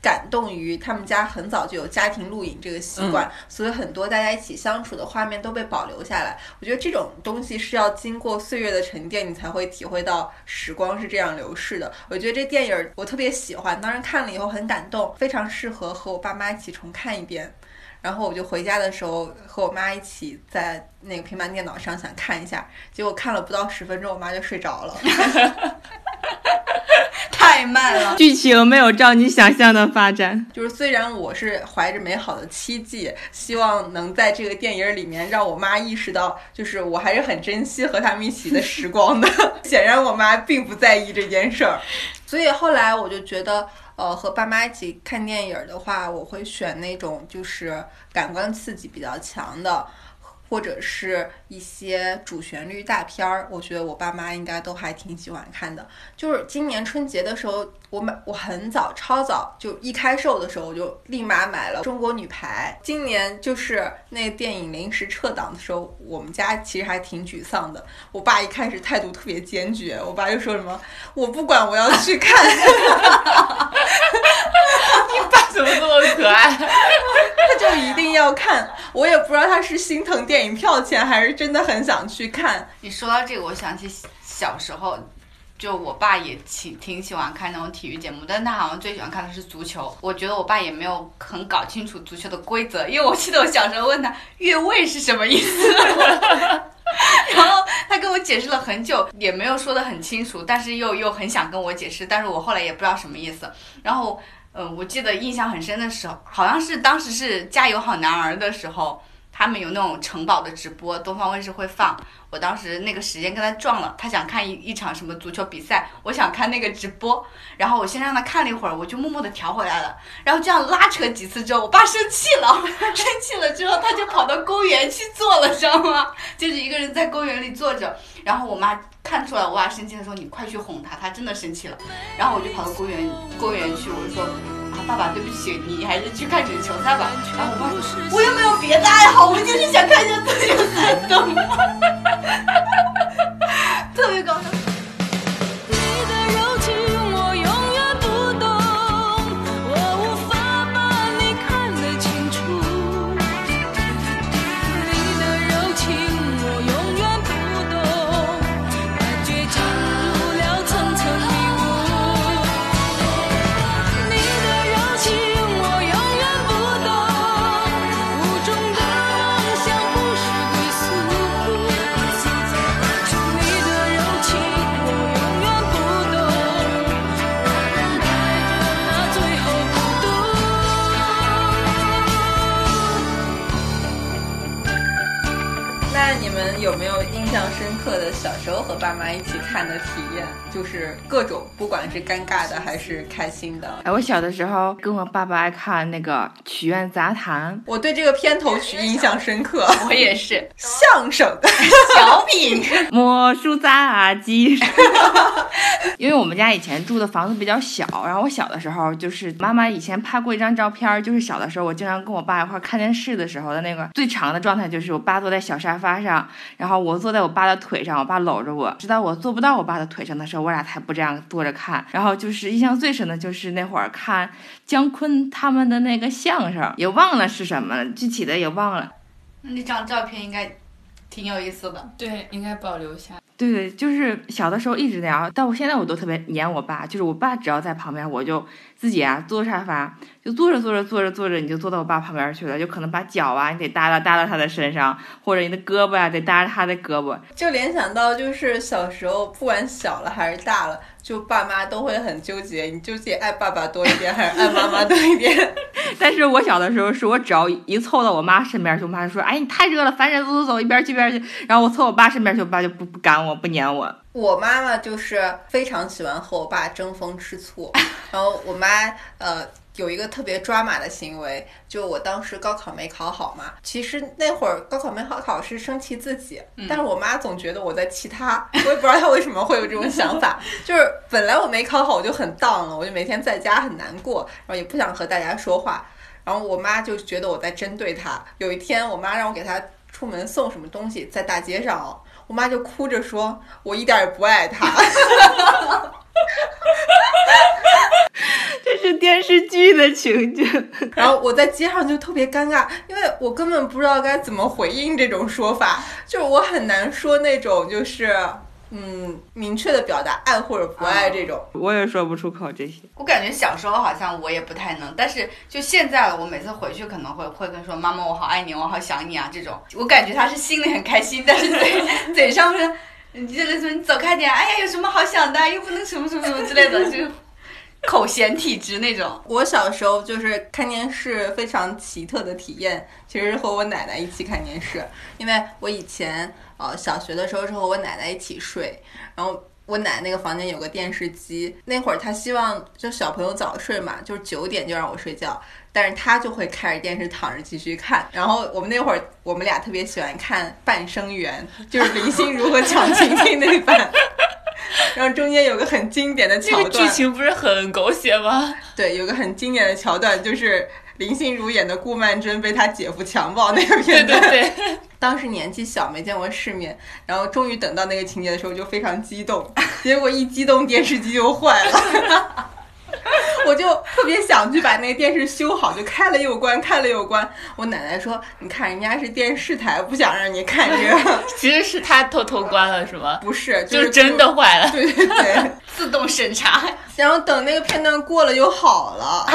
[0.00, 6.38] 感动于他们家很早就有家庭录影这个习惯，所以很多大家一起相处的画面都被保留下来。
[6.60, 11.92] 我觉得这种东西是要经过岁月的沉淀，你才会体会到时光是这样流逝的。
[12.08, 17.52] 我觉得这电影我特别喜欢，当然看了以后很感动，非常适合和我爸妈一起重看一遍。
[18.00, 24.96] 然后我就回家的时候和我妈一起在那个平板电脑上想看一下，结果看了不到十分钟，我妈就睡着了。
[27.30, 30.46] 太慢了，剧情没有照你想象的发展。
[30.52, 39.28] 就是虽然我是怀着美好的期冀，希望能在这个电影里面让我妈意识到，就是我还是很珍惜和他们一起的时光的。
[39.64, 41.80] 显然我妈并不在意这件事儿，
[42.26, 43.66] 所以后来我就觉得，
[43.98, 49.86] 呃，和爸妈一起看电影的话，我会选那种就是感官刺激比较强的。
[50.50, 55.86] 或者是一些主旋律大片儿，我觉得我爸妈应该都还挺喜欢看的。
[56.16, 62.74] 就是今年春节的时候，我买我很早超早就一开售的时候，我就立马买了《中国女排》。
[62.82, 67.84] 今年就是那电影临时撤档的时候，我们家其实还挺沮丧的。
[68.10, 70.80] 我爸一开始态度特别坚决，我爸就说什么
[71.12, 72.34] ：“我不管，我要去看。”
[75.58, 76.56] 怎么这么可爱？
[76.56, 82.68] 他就一定要看，我也不知道他是心疼电影票钱，还是真的很想去看。
[82.80, 83.90] 你说到这个，我想起
[84.22, 84.96] 小时候，
[85.58, 89.92] 就我爸也挺挺喜欢看那种体育节目，但他好像最喜欢看的是足球。
[90.00, 95.74] 我觉得我爸也没有很搞清楚足球的规则，因为我记得我小时候问他越位是什么意思，
[97.34, 103.50] 然后他跟我解释了很久，也没有说得很清楚，但是又又很想跟我解释，但是我后来也不知道什么意思，
[103.82, 104.22] 然后。
[104.60, 109.00] 嗯，我记得印象很深的时候，好像是当时是《加油好男儿》的时候，
[109.38, 111.96] 他们有那种城堡的直播，东方卫视会放。
[112.28, 117.24] 我当时那个时间跟他撞了，他想看一一场什么足球比赛，我想看那个直播，
[117.56, 119.96] 然后我先让他看了一会儿，我就默默的调回来了。
[120.24, 122.60] 然后这样拉扯几次之后，我爸生气了，
[122.92, 126.08] 生气了之后他就跑到公园去坐了，知道吗？
[126.36, 131.78] 就是一个人在公园里坐着，然后我妈看出来我爸生气的时候，你快去哄他，他真的生气了。
[132.18, 134.67] 然后我就跑到公园公园去，我就说。
[134.86, 137.10] 爸爸，对不起，你还是去看场球赛吧。
[137.36, 141.22] 然后我爸说，我又没有别的爱好，我就是想看一下自由赛道，
[143.94, 144.57] 特别搞笑。
[188.78, 193.80] 爸妈一起看的体验，就是各种，不管是尴尬的还是开心的。
[193.84, 199.66] 哎，我小的时候跟我爸爸爱看那个《曲苑杂谈》，我对这个片头曲印象深刻。
[199.88, 201.26] 我也是，相声
[201.96, 204.58] 小品魔术杂技。
[205.98, 218.18] 因为我们家以前住的房子比较小，然后我小的时候就是妈妈以前拍过一张照片，就是小的时候我经常跟我爸一块看电视的时候的那个最长的状态，就是我爸坐在小沙发上，然后我坐在我爸的腿上，我爸。
[218.18, 221.84] 搂着我，直到我坐不到我爸的腿上的时候，我俩才不这样坐着看。
[221.90, 224.30] 然后就是印象最深的就是那会儿看
[224.64, 228.92] 姜昆他们的那个相声，也忘了是什么了，具体的也忘了。
[229.42, 230.56] 那张照片应该
[231.10, 231.90] 挺有意思的。
[231.96, 233.14] 对，应该保留下。
[233.36, 238.44] 对对，就是小的时候一直那样，但我现在我都特别黏我爸，就是我爸只要在旁边，我就
[238.74, 247.16] 自己啊坐沙发，就坐着坐着坐着坐着，你就坐到我爸旁边去了，就可能把脚啊你得搭到搭到他的身上，或者你的胳膊啊得搭着他的胳膊。
[247.36, 255.54] 就联想到就是小时候，不管小了还是大了，就爸妈都会很纠结，你究竟爱爸爸多一点还是爱妈妈多一点？
[255.98, 263.94] 但是我小的时候是我只要一凑到我妈身边就，我妈就说：“哎，你太热了，烦人，走走走，一边去一边去。”然后我凑我爸身边去，我爸就不不赶我，不撵我。
[264.12, 267.72] 我妈妈就是非常喜欢和我爸争风吃醋，
[268.10, 268.66] 然后我妈
[269.18, 269.46] 呃
[269.78, 285.86] 有一个特别抓马的行为，就我当时高考没考好嘛，其实那会儿高考没考好是生气自己，但是我妈总觉得我在气她，我也不知道她为什么会有这种想法， 就是本来我没考好我就很 down 了，我就每天在家很难过，然后也不想和大家说话，
[286.24, 288.20] 然后我妈就觉得我在针对她。
[288.38, 289.62] 有一天我妈让我给她
[289.92, 292.00] 出门送什么东西，在大街上哦。
[292.26, 294.66] 我妈就哭着说：“我一点也不爱他。
[298.64, 300.70] 这是电视剧的情景。
[300.94, 308.14] 然后我在街上就特别尴尬，因为我根本不知道该怎么回应这种说法，就是我很难说那种就是
[308.70, 311.40] 嗯明确的表达爱或者不爱这种。
[311.54, 312.82] 我也说不出口这些。
[312.96, 321.82] 我感觉小时候好像我也不太能，但是就现在了，我每次回去可能会会跟说妈妈我好爱你，我好想你啊这种，我感觉他是心里很开心，但是嘴
[322.14, 322.70] 嘴上是，
[323.12, 327.10] 你就是说你走开点，哎呀有什么好想的，又不能什么什么什么之类的， 就
[327.86, 329.20] 口嫌体直那种。
[329.26, 334.84] 我小时候就是看电视非常奇特的体验，其实是和我奶奶一起看电视，
[335.16, 338.82] 因为我以前呃小学的时候是和我奶奶一起睡，
[339.14, 339.42] 然后。
[339.68, 345.38] 我奶那个房间有个电视机，那会儿她希望就小朋友早睡嘛，就是九点就让我睡觉，
[345.72, 348.08] 但是她就会开着电视躺着继续看。
[348.10, 353.90] 然后我们那会儿我们俩特别喜欢看《半生缘》，就是林心如和蒋勤勤那版。
[354.96, 358.54] 然后中间有个很经典的桥段，剧情不是很狗血吗？
[358.74, 360.66] 对，有个很经典的桥段就是。
[360.98, 372.50] 林心如演的顾曼桢被她姐夫强暴那个片段，对对对， 当时年纪小没见过世面，然后终于等到那个情节的时候就非常激动，结果一激动电视机就坏了。
[373.46, 377.26] 我就特别想去把那个电视修好，就开了又关，开了又关。
[377.56, 381.22] 我奶奶说：“你看人家是电视台，不想让你看这个。
[381.36, 383.18] ”其实是他偷偷关了，是吗？
[383.22, 384.70] 不是，就是真的坏了。
[384.70, 386.62] 对对对，自动审查。
[386.96, 389.26] 然后等那个片段过了就好了。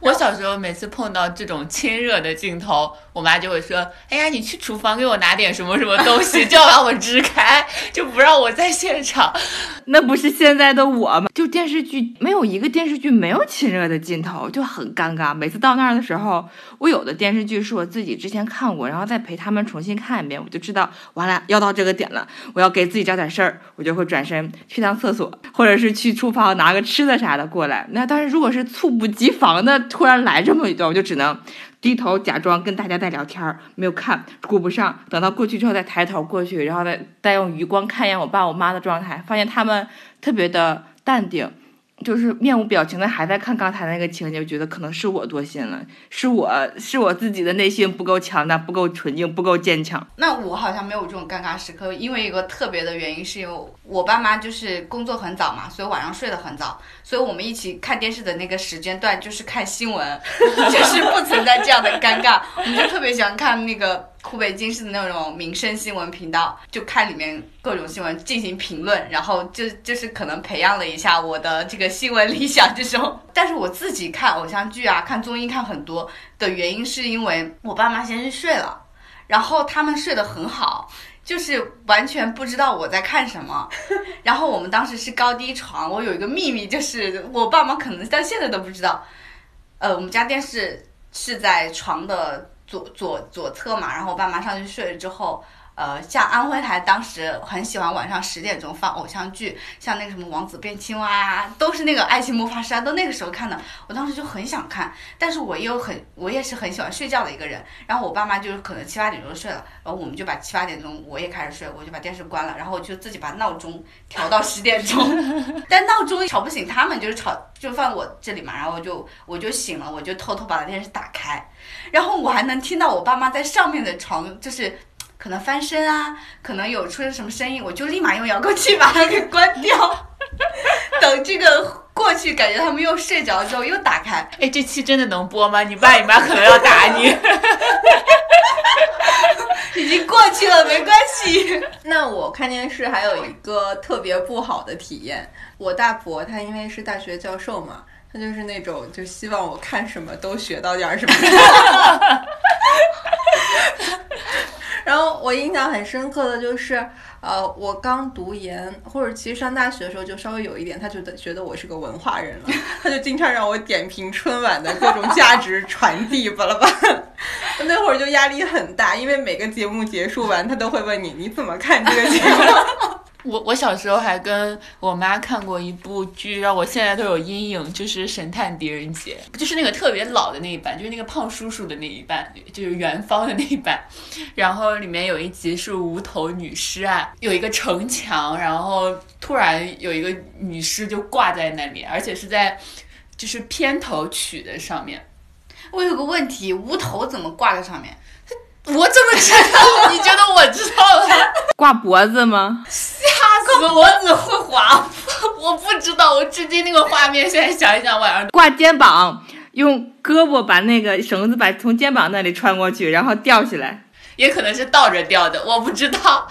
[0.00, 3.78] 我小时候每次碰到这种亲热的镜头，我妈就会说
[4.10, 9.32] ：“哎呀，你去厨房给我拿点什么什么东西，就要把我支开，就不让我在现场。
[9.86, 11.26] ”那不是现在的我吗？
[11.32, 15.32] 就电视剧没有一个电视剧没有亲热的镜头，就很尴尬。
[15.32, 16.44] 每次到那儿的时候，
[16.78, 27.86] 我有的电视剧是我自己之前看过，然后再陪他们重新看一遍，我就知道完了要到这个点了，我要给自己找点事儿，我就会转身去趟厕所，或者是去厨房拿个吃的啥的过来。
[27.90, 29.84] 那但是如果是猝不及防的。
[29.90, 31.38] 突然来这么一段，我就只能
[31.84, 35.00] 低头假装跟大家在聊天，没有看，顾不上。
[35.10, 39.86] 等到过去之后，再抬头过去，然后再再用余光看一眼我爸我妈的状态，发现他们
[40.22, 41.46] 特别的淡定。
[42.04, 45.80] 就是面无表情的还在看刚才那个情节，我觉得可能是我多心了，
[46.10, 50.06] 是我是我自己的内心不够强大，不够纯净，不够坚强。
[50.16, 62.42] 那我好像没有这种尴尬时刻，因为一个特别的原因，是因为我爸妈就是工作很早嘛，所以晚上睡得很早，所以我们一起看电视的那个时间段就是看新闻， 就是不存在这样的尴尬。
[62.56, 64.13] 我们就特别喜欢看那个。
[64.26, 73.20] 湖北经视的那种民生新闻频道，就看里面各种新闻进行评论，然后就就是可能培养了一下我的这个新闻理想这种。
[73.34, 78.82] 但是我自己看偶像剧啊，看综艺看很多的原因，是因为我爸妈先去睡了，
[79.26, 80.90] 然后他们睡得很好，
[81.22, 83.68] 就是完全不知道我在看什么。
[84.24, 89.04] 然后我们当时是高低床，我有一个秘密，就是我爸妈可能到现在都不知道，
[89.78, 92.50] 呃，我们家电视是在床的。
[92.66, 95.44] 左左左侧嘛，然后我爸妈上去睡了之后，
[95.74, 103.60] 呃，像安徽台当时很喜欢晚上十点钟放偶像剧，像那个什么王子变青蛙啊，都是那个爱情魔法师啊，都那个时候看的。
[103.88, 107.64] 我当时就很想看，但是我又很，我也是很喜欢睡觉的一个人。
[107.86, 121.44] 然后我爸妈就是可能七八点钟睡了，然后我们就把七八点钟我也开始睡，我就把电视关了，然后我就自己把闹钟调到 十点钟，但闹钟吵不醒他们，就是吵就放我这里嘛，然后我就我就醒了，我就偷偷把电视打开。
[121.90, 124.78] 然后我还能听到我爸妈在上面的床，就是
[125.24, 130.06] 可能翻身啊，可能有出现什么声音，我就立马用遥控器把它给关掉。
[131.00, 131.64] 等这个
[131.94, 134.28] 过去，感觉他们又睡着之后又打开。
[134.38, 135.62] 哎，这期真的能播吗？
[135.62, 137.04] 你爸你妈可能要打你。
[139.76, 141.58] 已经过去了，没关系。
[141.84, 151.14] 那我看电视还有一个特别不好的体验，我大伯他因为是大学教授嘛，他就是那种就希望我看什么都学到点儿什么。
[154.84, 156.74] 然后我印象很深刻的就是，
[157.20, 162.50] 呃，我刚读研或者其实上大学的时候就稍微有一点，他觉得觉得我是个文化人了，
[162.82, 167.02] 他就经常让我点评春晚的各种价值传递，巴拉巴拉。
[167.66, 172.98] 那会儿就压力很大，因为每个节目结束完，他都会问你你怎么看这个节目。
[173.24, 183.82] 我我小时候还跟我妈看过一部剧，让我现在都有阴影，就是《神探狄仁杰》，就是那个特别老的那一版，就是那个胖叔叔的那一版，就是元芳的那一版。
[184.34, 192.60] 然后里面有一集是无头女尸案，有一个城墙，然后突然有一个女尸就挂在那里，而且是在
[193.16, 195.02] 就是片头曲的上面。
[195.70, 197.96] 我有个问题，无头怎么挂在上面？
[198.66, 199.90] 我怎么知道？
[199.92, 201.32] 你觉得我知道了？
[201.56, 202.64] 挂脖子吗？
[202.68, 202.80] 吓
[203.46, 203.68] 死我！
[203.68, 204.88] 脖子会滑。
[205.38, 213.84] 我不知道，我至今那个画面，现在想一想，晚上挂肩膀，用胳膊把那个绳子把从肩膀那里穿过去，然后吊起来。
[214.16, 216.26] 也可能是倒着吊的，我不知道。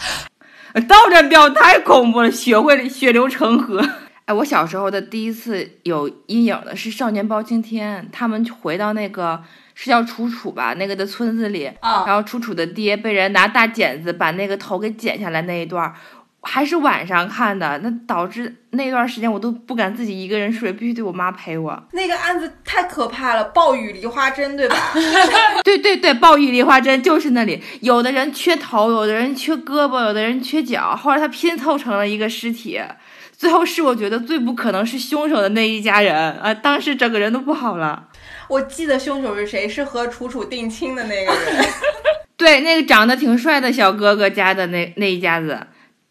[0.73, 3.79] 呃倒着吊太恐怖了，血会血流成河。
[4.25, 9.43] 哎，我小时候的第一次有阴影的是《少年包青天》，他们回到那个
[9.75, 15.93] 是叫楚楚吧，那个的村子里，啊然后楚楚的爹被人拿大剪子把那个头给剪下来那一段，
[16.39, 21.83] 还是晚上看的，那导致那段时间我都不敢自己一个人睡，必须得我妈陪我。
[21.91, 24.77] 那个案子太可怕了，暴雨梨花针对吧？
[25.65, 32.79] 对对对，暴雨梨花针就是那里，有的人缺头，有的人缺胳膊，有的人缺脚，后来他拼凑成了一个尸体。
[33.43, 36.53] 最后是我觉得最不可能是凶手的那一家人啊！
[36.53, 38.07] 当时整个人都不好了。
[38.47, 41.65] 我记得凶手是谁，是和楚楚定亲的那个人。
[42.37, 45.59] 对，那个长得挺帅的小哥哥家的那那一家子，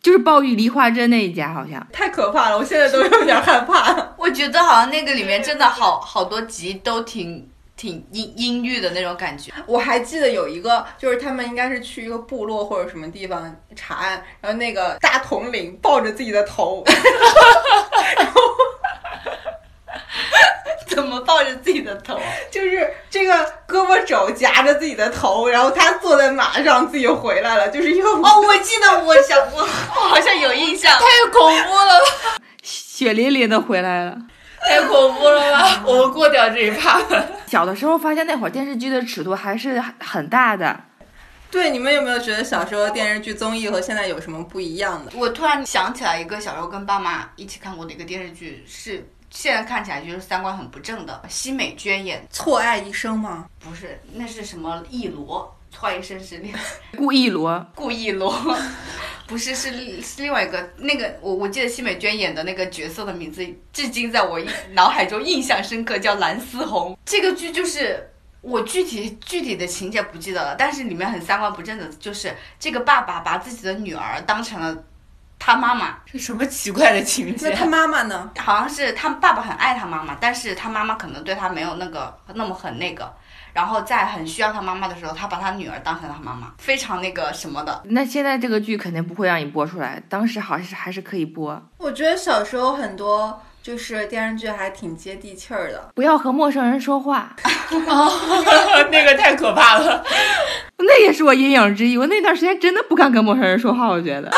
[0.03, 1.87] 就是暴雨梨花针那一家，好像。
[1.91, 3.97] 太可怕了，我现在都有点害怕。
[4.19, 7.49] 我觉得好像那个里面真的好好多集都挺
[7.83, 9.51] 挺阴阴郁的那种感觉。
[9.67, 16.85] 我还记得有一个，就是他们应该是去一个部落或者什么地方查案，然后那个大统领抱着自己的头，
[20.87, 22.21] 怎么抱着自己的头？
[22.53, 23.35] 就是这个
[23.67, 30.93] 胳膊肘夹着自己的头，然后他坐在马上自己回来了，就是因为哦，我记得，我想我我好像有印象。
[31.03, 32.39] 太恐怖了吧！
[32.63, 34.17] 血淋淋的回来了。
[34.69, 35.83] 太恐怖了吧！
[35.85, 37.01] 我们过掉这一趴。
[37.47, 40.81] 小的时候发现那会儿电视剧的尺度还是很很大的。
[41.51, 45.13] 对，你们有没有觉得小时候电视剧综艺和现在有什么不一样的？
[45.15, 53.47] 我突然想起来一个小时候跟爸妈一起看过的一个电视剧，是现在看起来就是三观很不正的，奚美娟演，错爱一生吗？
[53.59, 55.55] 不是，那是什么一罗？
[55.73, 56.55] 错一生是另
[56.97, 58.33] 顾 意罗，顾一罗，
[59.27, 66.97] 不是是是另外一个那个我我记得奚美娟演的那个角色的名字，至今在我印脑海中印象深刻，叫蓝思红。
[67.05, 68.09] 这个剧就是。
[68.43, 74.77] 我具体具体的情节不记得了，但是里面很三观不正的，就是这个爸爸把自己的女儿当成了
[75.39, 77.49] 他妈妈，是什么奇怪的情节？
[77.49, 78.33] 那他妈妈呢？
[78.37, 83.15] 好像是他爸爸很爱他妈妈，但是他妈妈可能对他没有那个那么很那个，
[83.53, 87.83] 然后在很需要他妈妈的时候，他把他女儿当成他妈妈，非常那个什么的。
[87.87, 91.63] 那现在这个剧肯定不会让你播出来，当时好像是还是可以播。
[91.79, 95.91] 我觉得小时候很多就是电视剧还挺接地气儿的。
[95.95, 97.35] 不要和陌生人说话，
[98.91, 100.05] 那个太可怕了。
[100.85, 101.97] 那也是我阴影之一。
[101.97, 104.29] 我那段时间真的不敢跟陌生人说话，我觉得。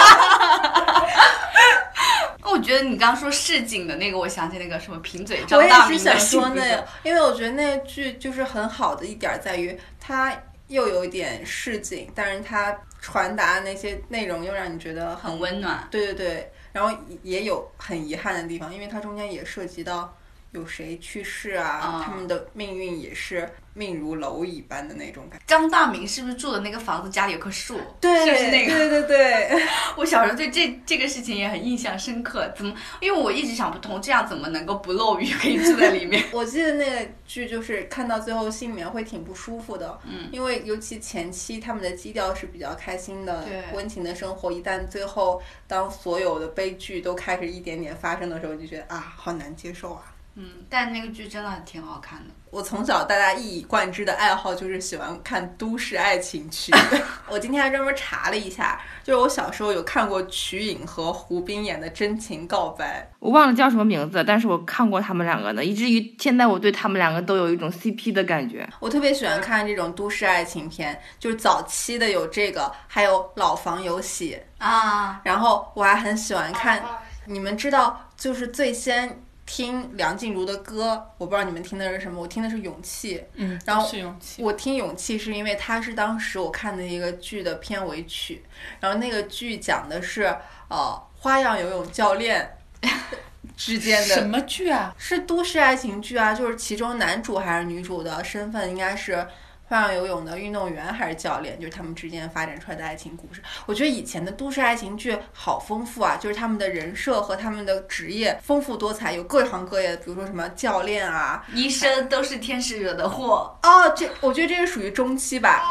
[2.64, 10.34] 我觉得你刚刚说市井的那个，我想起那个什么贫嘴张大民是想说那个，因为我觉得那个剧就是很好的一点儿在于，它
[10.68, 15.86] 又有一点市井，但是它传达那些内容又让你觉得很很温暖。
[15.90, 20.16] 对对对，然后也有很遗憾的地方，因为它中间也涉及到
[20.55, 25.44] 有谁去世啊，啊他们的命运也是命如蝼蚁般的那种感觉。
[25.48, 27.76] 张大明是不是住的那个房子家里有棵树？
[28.00, 28.72] 对，是不是那个？
[28.72, 29.62] 对对对，
[29.98, 32.48] 我小时候对这这个事情也很印象深刻。
[32.57, 32.72] 怎么？
[33.00, 36.22] 因为我一直想不通，这样怎么能够不漏雨可以住在里面？
[36.32, 50.13] 我记得那个剧就是看到最后心里面会挺不舒服的，嗯，因为尤其前期他们的基调是比较开心的、温情的生活，一旦最后当所有的悲剧都开始一点点发生的时候，就觉得啊，好难接受啊。
[50.37, 52.35] 嗯，但那个剧真的挺好看的。
[52.51, 56.72] 我从小大家一以贯之的爱好就是喜欢看都市爱情剧。
[57.28, 76.82] 我今天还专门查了一下，就是我小时候有看过瞿颖和胡兵演的《真情告白我忘了叫什么名字，但是我看过他们两个的，以至于现在我对他们两个都有一种 CP 的感觉。》，我特别喜欢看这种都市爱情片，就是早期的有这个，还有《老房有喜》，啊，然后我还很喜欢看。
[77.26, 83.18] 你们知道，就是最先听梁静茹的歌，我不知道你们听的是什么，我听的是《勇气》。
[83.34, 84.42] 嗯，然后是勇气。
[84.42, 88.45] 我听《勇气》是因为它是当时我看的一个剧的片尾曲，
[88.80, 90.24] 然后那个剧讲的是
[90.68, 92.57] 呃花样游泳教练
[93.57, 94.95] 之间的什，么剧啊？
[94.99, 99.26] 是都市爱情剧啊，就是其中男主还是女主的身份应该是。
[99.66, 103.42] 花样游泳的运动员还是教练，就是他们之间发展出来的爱情故事。
[103.66, 113.58] 我觉得以前的都市爱情剧好丰富啊，就是他们的人设和他们的职业丰富多彩，有各行各业的，比如说什么教练啊，医生都是天使惹的祸。
[113.62, 115.62] 哦，这我觉得这是属于中期吧。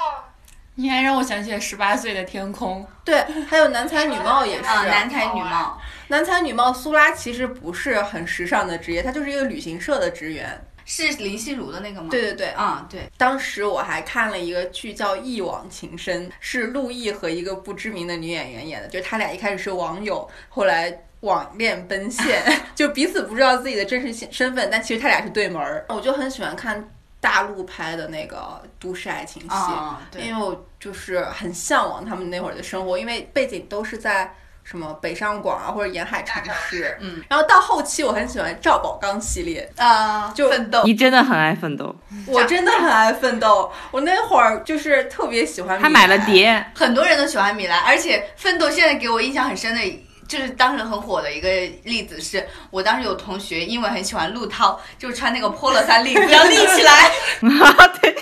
[0.76, 2.84] 你还让我想起了十八岁的天空。
[3.06, 4.68] 对，还有男才女貌也是。
[4.68, 5.80] 啊，男才女貌。
[6.08, 10.66] 男才女貌，苏拉其实不是很时尚的职业，他就是一个旅行社的职员。
[10.86, 12.08] 是林心如的那个吗？
[12.10, 22.44] 对对对，啊、对，当时我还看了一个剧叫《一往情深》，是陆毅和一个不知名的女演员演的，就是他俩一开始是网友，后来网恋奔现，
[22.76, 25.86] 就彼此不知道自己的真实身份，但其实他俩是对门儿。
[25.90, 34.36] 我就很喜欢看大陆拍的那个都市爱情戏，啊、对，因为我就是很向往他们那会儿的生活，因为背景都是在。
[34.64, 39.70] 什么北上广啊，或者沿海城市，嗯，然后到后期我很喜欢赵宝刚系列。
[39.78, 41.96] 啊，就奋斗，你真的很爱奋斗，
[42.28, 50.04] 我真的很爱奋斗，我那会儿就是特别喜欢，还买了碟，很多人都喜欢米兰，而且奋斗现在给我印象很深的。
[50.26, 51.50] 就是当时很火的一个
[51.84, 57.12] 例子是，我当时有同学因为很喜欢陆涛，就穿那个 polo 衫领子要立起来。
[58.02, 58.16] 对，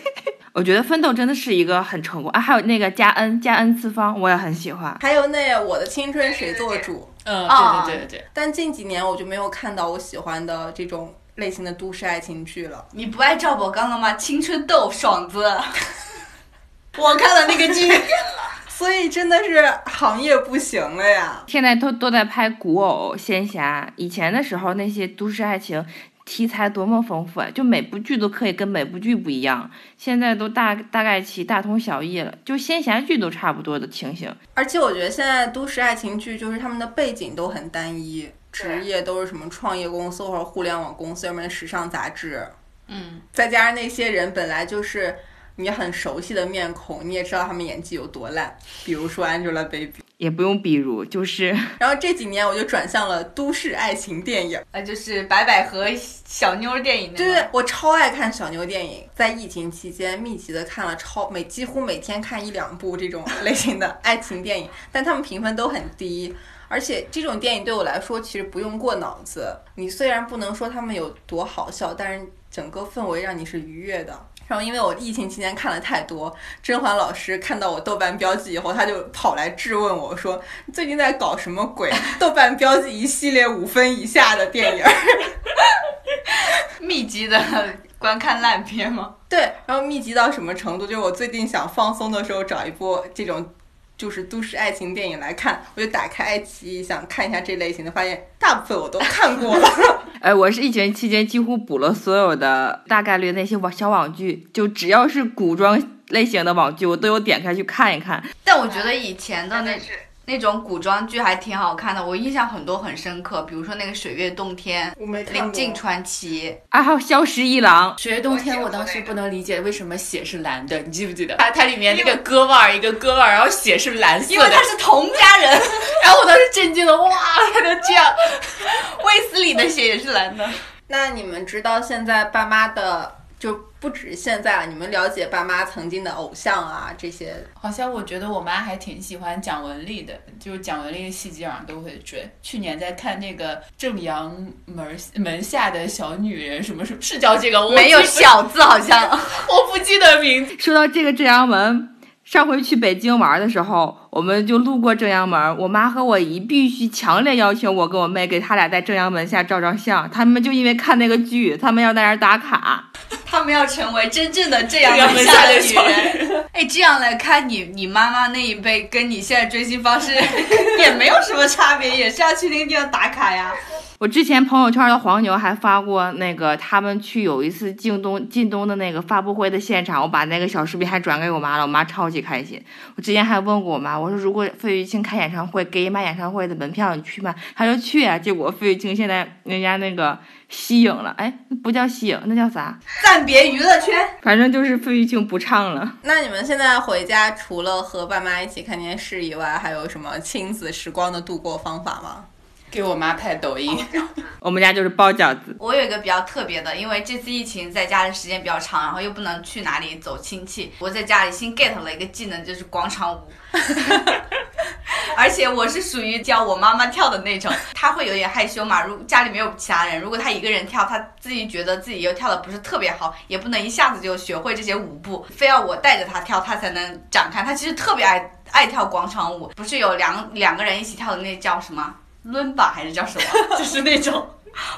[0.54, 2.40] 我觉得奋斗真的是一个很成功啊。
[2.40, 4.98] 还有那个加恩，加恩次方我也很喜欢。
[5.02, 7.10] 还有那我的青春谁做主？
[7.26, 7.48] 嗯，
[7.86, 8.26] 对对对对。
[8.34, 12.86] 但近几年我就没有看到我喜欢的这种类型的都市爱情剧了。
[12.92, 14.14] 你不爱赵宝刚了吗？
[14.14, 15.44] 青春痘爽子，
[16.98, 17.92] 我看了那个剧。
[18.68, 21.44] 所以真的是行业不行了呀！
[21.46, 25.86] 现在都都在拍古偶、仙侠，以前的时候那些都市爱情
[26.26, 27.50] 题材多么丰富啊！
[27.54, 34.34] 就每部剧都可以跟每部剧不一样，现在都大大概其大同小异了，就仙侠剧都差不多的情形。
[34.54, 42.48] 而且我觉得现在都市爱情剧就是他们的背景都很单一，职业都是什么创业公司或者互联网公司，要不然时尚杂志，
[42.88, 45.16] 嗯，再加上那些人本来就是。
[45.56, 51.50] 你很熟悉的面孔，你也知道他们演技有多烂，比如说 Angelababy，也不用比如，就是。
[51.80, 57.14] 然后这几年我就转向了都市爱情电影，啊，就是白百合小妞电影。
[57.14, 66.36] 对对，我超爱看小妞电影，在疫情期间密集的看了超每几乎每天看一两部这种类型的爱情电影， 但他们评分都很低，
[66.68, 74.28] 而且这种电影对我来说其实不用过脑子，你虽然不能说他们有多好笑，但是整个氛围让你是愉悦的。
[74.52, 81.90] 然后，因为我疫情期间看了太多，甄嬛老师看到我豆瓣标记以后，他就跑来质问我说：“你最近在搞什么鬼？
[82.20, 84.84] 豆瓣标记一系列五分以下的电影，
[86.86, 87.42] 密集的
[87.98, 90.86] 观看烂片吗？”对，然后密集到什么程度？
[90.86, 93.54] 就是我最近想放松的时候，找一部这种
[94.02, 99.70] 就是都市爱情电影来看，我就打开爱奇艺想看一下这类型的，发现大部分我都看过了。
[100.20, 108.24] 哎，我是疫情期间几乎补了所有的大概率那些网小网剧，就只要是古装类型的网剧，我都有点开去看一看。
[108.44, 109.78] 但我觉得以前的那
[110.26, 117.96] 那种古装剧还挺好看的，我印象很多很深刻，比如说那个《水月洞天》我没看《临近传奇啊，还有《萧十一郎》。
[118.02, 121.36] 水月洞天，我当时不能理解为什么血是蓝的，你记不记得？
[121.38, 125.50] 它 它里面那个割腕儿一个割腕儿，然后血是蓝》，色的因为他，是同家人，
[126.04, 127.10] 然后我当时震惊了，哇，
[127.54, 128.14] 他能这样？
[129.04, 130.48] 卫斯理的血也是蓝的。
[130.88, 137.36] 那你们知道现在爸妈的就不止现在了，你们了解爸妈曾经的偶像啊这些？
[137.60, 142.30] 好像我觉得我妈还挺喜欢蒋雯丽的，就是蒋雯丽的戏基本上都会追。
[142.44, 144.32] 去年在看那个正阳
[144.66, 147.60] 门门下的小女人，什么什么是叫这个？
[147.66, 149.10] 我没有小字，好像
[149.50, 150.56] 我不记得名字。
[150.60, 151.91] 说到这个正阳门，
[152.32, 160.10] 上回去北京玩的时候，我们就路过正阳门，我妈和我姨必须强烈要求我跟我妹给他俩在正阳门下照照相。
[160.10, 162.86] 他们就因为看那个剧，他们要在那儿打卡。
[163.30, 166.46] 他们要成为真正的正阳门门下的女人。
[166.56, 170.14] 哎，这样来看你，你妈妈那一辈跟你现在追星方式
[170.80, 173.52] 也没有什么差别，也是要去那个地方打卡呀。
[174.02, 182.60] 我之前朋友圈的黄牛还发过那个他们去有一次京东靳东的那个发布会的现场，我把那个小视频还转给我妈了，我妈超级开心。
[182.96, 187.36] 我之前还问过我妈，我说如果费玉清开演唱会给你买演唱会的门票，你去吗？
[187.56, 188.18] 她说去啊。
[188.18, 190.18] 结果费玉清现在人家那个
[190.50, 191.32] 息影了，哎，
[191.64, 192.80] 不叫息影，那叫啥？
[193.04, 193.96] 暂别娱乐圈。
[194.24, 195.98] 反正就是费玉清不唱了。
[196.02, 202.26] 那你们现在回家除了和爸妈一起看电视以外，还有什么亲子时光的度过方法吗？
[202.72, 203.86] 给我妈拍抖音，
[204.40, 205.54] 我们家就是包饺子。
[205.60, 213.22] 我有一个比较特别的，因为这次疫情在家的时间比较长，然后又不能去哪里走亲戚，我在家里新 get 了一个技能，就是广场舞。
[215.18, 218.82] 而且我是属于教我妈妈跳的那种，她会有点害羞嘛。
[218.84, 227.44] 如家里没有其他人，如果她一个人跳，她自己觉得自己又跳的不是特别好，也不能一下子就学会这些舞步，非要我带着她跳，她才能展开。
[227.44, 231.94] 她其实特别爱爱跳广场舞，不是有两两个人一起跳的那叫什么？
[232.24, 233.26] 伦巴还是叫什么？
[233.58, 234.28] 就是那种，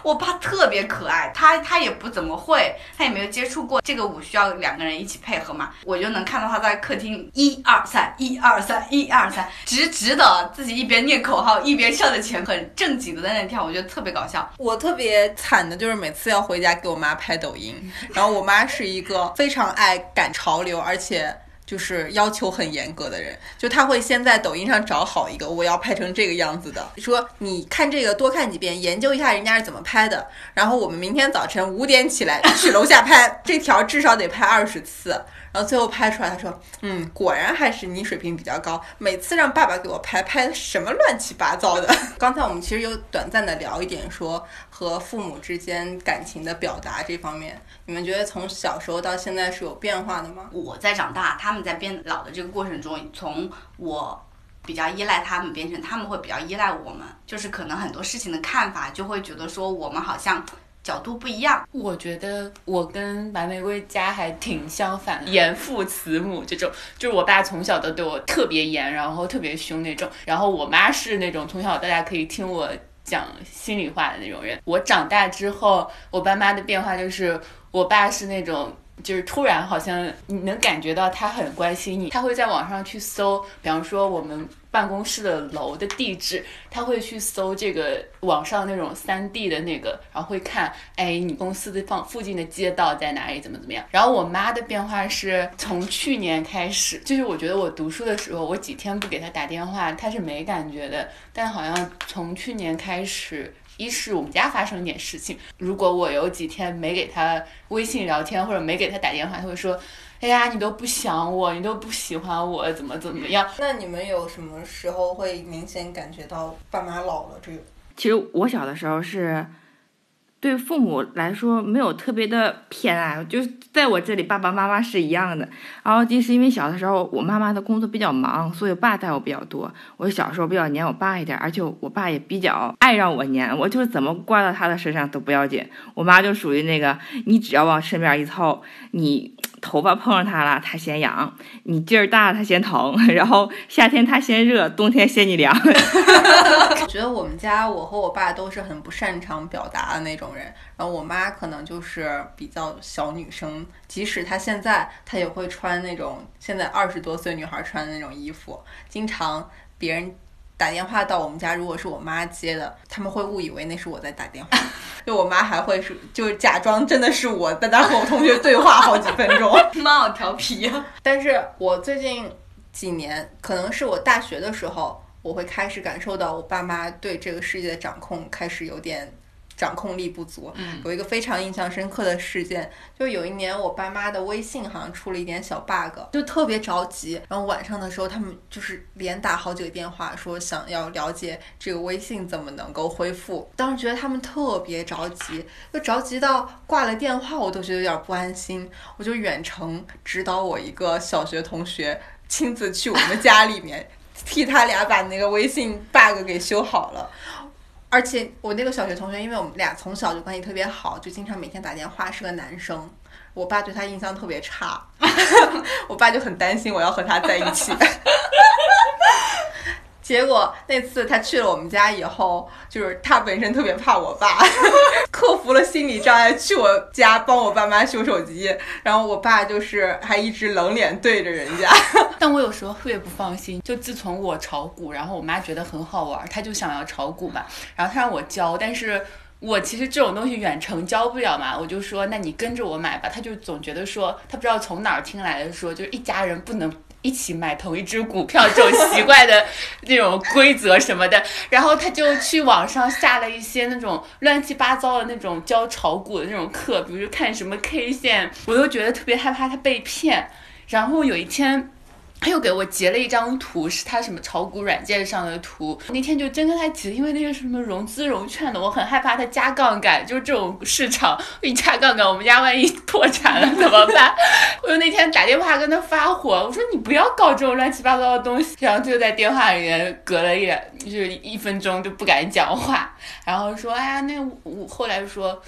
[0.01, 5.71] 我爸特别可爱，他他也不怎么会，他也没有接触过这个舞，需要两个人一起配合嘛。
[5.83, 14.49] 我就能看到他在客厅一二三一二三一二三，直直的自己一边念口号一边向着前，很正经的在那跳，我觉得特别搞笑。
[14.57, 21.35] 我特别惨的就是每次要回家给我妈拍抖音，然后我妈是一个非常爱赶潮流，而且。
[21.74, 35.19] 就是要求很严格的人，就他会先在抖音上找好一个我要拍成这个样子的，说你看这个多看几遍，研究一下人家是怎么拍的，然后我们明天早晨五点起来去楼下拍， 这条至少得拍二十次。
[35.54, 38.84] 然后最后拍出来，他说：“嗯，果然还是你水平比较高。
[38.97, 41.95] 每次让爸爸给我拍，拍什么乱七八糟的。
[42.18, 50.49] ”刚才我们其实有短暂的聊一点，说和父母之间感情的表达这方面，你们觉得从小时候到现在是有变化的吗？
[50.51, 53.47] 我在长大，他们在变老的这个过程中，从
[53.78, 54.20] 我
[54.66, 60.43] 比较依赖他们，变成他们会比较依赖我们，就是可能很多事情的看法就会觉得说我们好像。
[60.84, 72.69] 角度不一样，我觉得我跟白玫瑰家还挺相反，严父慈母这种，就是我爸从小都对我特别严，然后特别凶那种，然后我妈是那种从小到大可以听我
[73.03, 74.59] 讲心里话的那种人。
[74.65, 77.39] 我长大之后，我爸妈的变化就是，
[77.71, 78.71] 我爸是那种。
[79.01, 93.86] 就是突然，好像你能感觉到他很关心你，他会在网上去搜，比方说我们办公室的楼的地址，他会去搜这个网上那种三 D 的那个，然后会看，哎，你公司的放附近的街道在哪里，怎么怎么样。
[93.91, 103.53] 然后我妈的变化是从去年开始，就是我觉得我读书的时候，我几天不给她打电话，她是没感觉的，但好像从去年开始。
[103.78, 109.80] 一是我们家发生一点事情，如果我有几天没给他微信聊天或者没给他打电话，他会说
[110.21, 117.39] ：“哎呀，你都不想我，你都不喜欢我，怎么怎么样？”那你们有什么时候会明显感觉到爸妈老了？
[117.41, 117.59] 这个？
[117.95, 119.45] 其实我小的时候是。
[120.43, 125.47] 对父母来说没有特别的偏爱，就是在我这里爸爸妈妈是一样的。
[125.83, 129.73] 然后就是因为小的时候我妈妈的工作比较忙，所以我爸带我比较多。
[129.95, 135.65] 我小时候比较黏我爸一点，而且我爸也比较爱让我黏，我就是怎么挂到他的身上都不要紧。
[135.93, 139.33] 我妈就属于那个，你只要往身边一凑，你。
[139.63, 141.31] 头发碰上他了，他嫌痒；
[141.63, 142.93] 你劲儿大，他嫌疼。
[143.15, 145.55] 然后夏天他嫌热，冬天嫌你凉。
[145.55, 158.59] 我 觉得我们家我和我爸都是很不擅长表达的那种人，然后我妈可能就是比较小女生，即使她现在她也会穿那种现在二十多岁女孩穿的那种衣服，
[158.89, 160.15] 经常别人。
[160.55, 164.57] 打电话到我们家，如果是我妈接的，他们会误以为那是我在打电话。
[165.05, 169.51] 就我妈还会是，就是假装真的是我在那和我同学对话好几分钟。
[169.84, 170.86] 妈好调皮呀！
[171.01, 172.31] 但是我最近
[172.71, 179.11] 几年，可能是我大学的时候，我会开始感受到我爸妈对这个世界的掌控开始有点。
[179.56, 187.22] 掌控力不足，有一个非常印象深刻的事件，就有一年我爸妈的微信好像出了一点小 bug，就特别着急。
[187.30, 193.49] 然后晚上的时候，他们就是连打好几个电话，说想要了解这个微信怎么能够恢复。
[193.56, 198.70] 当时觉得他们特别着急，就着急到挂了电话，我都觉得有点不安心。
[198.97, 203.88] 我就远程指导我一个小学同学，亲自去我们家里面，
[204.26, 207.10] 替他俩把那个微信 bug 给修好了。
[207.93, 212.89] 而且我那个小学同学，因为我们俩从小就关系特别好，就经常每天打电话，是个男生。
[213.35, 214.83] 我爸对他印象特别差，
[215.87, 217.71] 我爸就很担心我要和他在一起。
[220.14, 224.38] 结果那次他去了我们家以后，就是他本身特别怕我爸，
[225.09, 231.68] 克服了心理障碍去我家帮我爸妈修手机，然后我爸就是还一直冷脸对着人家。
[232.20, 237.43] 但我有时候特别不放心，就自从我炒股，然后我妈觉得很好玩，她就想要炒股嘛，
[237.76, 239.03] 然后她让我教，但是。
[239.39, 243.09] 我其实这种东西远程教不了嘛，我就说那你跟着我买吧。
[243.14, 246.74] 他就总觉得说他不知道从哪儿听来的说，就是一家人不能
[247.04, 249.45] 一起买同一只股票这种奇怪的
[249.86, 251.22] 那种规则什么的。
[251.51, 260.28] 然后他就去网上下了一些那种乱七八糟的那种教炒股的那种课，比如看什么 K 线，我都觉得特别害怕他被骗。
[260.70, 261.70] 然后有一天。
[262.24, 265.78] 他又给我截了一张图，是他什么炒股软件上的图。
[265.89, 274.15] 那天就真跟他急，因为那个什么融资融券的，我很害怕他加杠杆，就是这种市场一加杠杆，我们家万一破产了怎么办？
[274.63, 278.55] 我就那天打电话跟他发火，我说你不要搞这种乱七八糟的东西。
[278.59, 280.47] 然后就在电话里面隔了一
[280.80, 282.95] 就是一分钟就不敢讲话，
[283.26, 285.41] 然后说哎呀，那我后来说。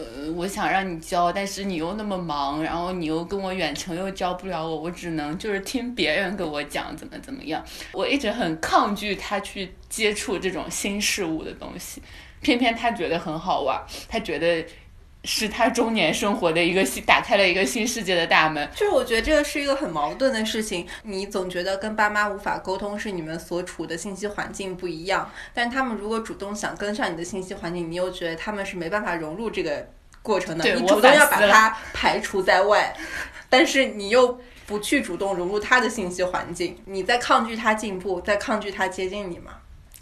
[0.00, 7.64] 呃，我想让你教，但是你又那么忙，然后你又跟我远程又教不了我，我只能就是听别人给我讲怎么怎么样。
[7.92, 12.02] 我一直很抗拒他去接触这种新事物的东西，
[12.40, 14.64] 偏偏他觉得很好玩，他觉得
[15.24, 18.68] 是他中年生活的一个新，打开了一个新世界的大门。
[18.74, 29.86] 就是我觉得这个是一个很矛盾的事情，你总觉得跟爸妈无法沟通，是你们所处的信息环境不一样，但他们如果主动想跟上你的信息环境，你又觉得他们是没办法融入这个
[30.22, 32.96] 过程的，你主动要把它排除在外，
[33.48, 39.52] 但是你又不去主动融入他的信息环境，你在抗拒他进步，在抗拒他接近你吗？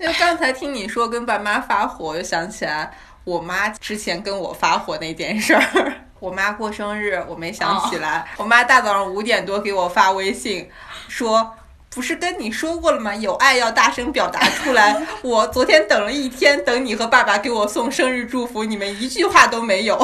[0.01, 5.93] 因为刚才听你说跟爸妈发火，我又想起来我妈之前跟我发火那件事儿。
[6.21, 10.69] 我妈过生日，我没想起来，我妈大早上五点多给我发微信
[11.09, 11.55] 说。
[11.91, 13.14] 不是跟你说过了吗？
[13.16, 14.95] 有爱要大声表达出来。
[15.25, 19.99] 我昨天等了一天，等你和爸爸给我送生日祝福，你们一句话都没有。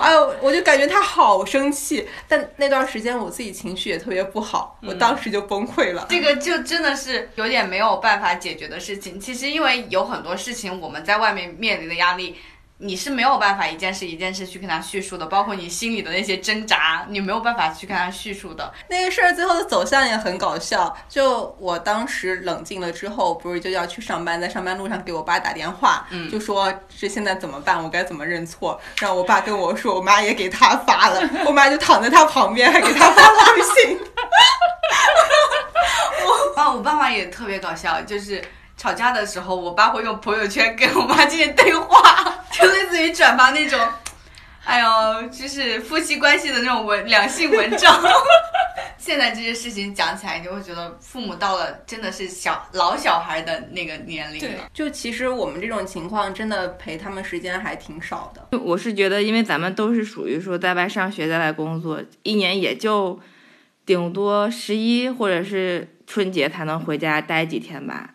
[0.00, 2.08] 哎呦，我就感觉他好生气。
[2.28, 6.06] 但那段时间我自己情绪也特别不好，我当时就崩溃了。
[6.08, 9.18] 这个就真的是有点没有办法解决的事情。
[9.20, 12.36] 其实因为有很多事情我们在外面面临的压力。
[12.78, 18.70] 你是没有办法一件事一件事去跟他叙述的，包括你心里的那些挣扎，你没有办法去跟他叙述的。
[18.88, 20.94] 那个事儿最后的走向也很搞笑。
[21.08, 27.80] 就我当时冷静了之后，不是就要去上班，在上班路上给我爸打电话，就说这现在怎么办？
[27.80, 28.78] 我该怎么认错？
[28.98, 33.22] 然后我爸跟我说，我妈也给他发了， 我妈就躺在他旁边，还给他发
[33.52, 33.98] 微信。
[36.26, 38.42] 我 啊，我爸妈也特别搞笑，就是。
[38.76, 43.80] 吵架的时候，我爸会用朋友圈跟我妈进行对话， 就类似于转发那种，
[44.64, 48.00] 哎呦，就是夫妻关系的那种文两性文章。
[48.96, 54.64] 现在这些事情讲起来，你就会觉得父母到了真的是小老小孩的那个年龄了。
[54.72, 58.58] 就其实我们这种情况，真的陪他们时间还挺少的。
[58.58, 63.20] 我是觉得，因为咱们都是属于说在外上学、在外工作，一年也就
[63.84, 68.13] 顶多十一或者是春节才能回家待几天吧。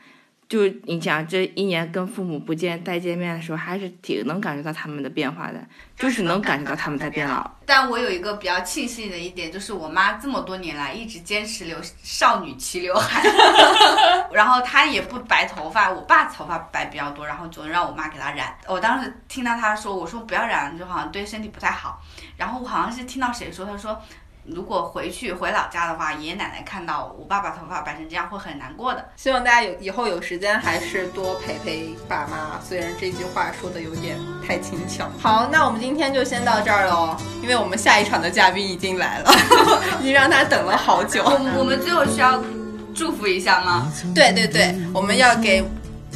[0.50, 5.64] 就你想这一年跟父母不见再见面的时候，还是挺能感觉到他们的变化的，
[5.95, 7.47] 就是能感觉到他们在变老。
[7.68, 13.24] 但我有一个比较庆幸的一点，就是我妈这么多年来一直坚持留少女齐刘海，
[14.34, 15.91] 然后她也不白头发。
[15.91, 18.58] 我爸头发白比较多，然后总让我妈给他染。
[18.68, 22.02] 我当时听到她说，我说不要染，就好像对身体不太好。
[22.38, 24.02] 然后我好像是听到谁说，她说。
[24.45, 29.05] 如果回去回老家的话，爷爷奶奶看到我爸爸头发白成这样，会很难过的。
[29.15, 32.59] 希望大家有以后有时间，还是多陪陪爸妈。
[32.63, 35.07] 虽然这句话说的有点太轻巧。
[35.21, 39.31] 好，那我们今天就先到这儿喽，因为我们下一场的嘉宾已经来了，
[40.01, 41.23] 已经让他等了好久。
[41.23, 42.43] 我我们最后需要
[42.95, 43.91] 祝福一下吗？
[44.15, 45.63] 对对对，我们要给。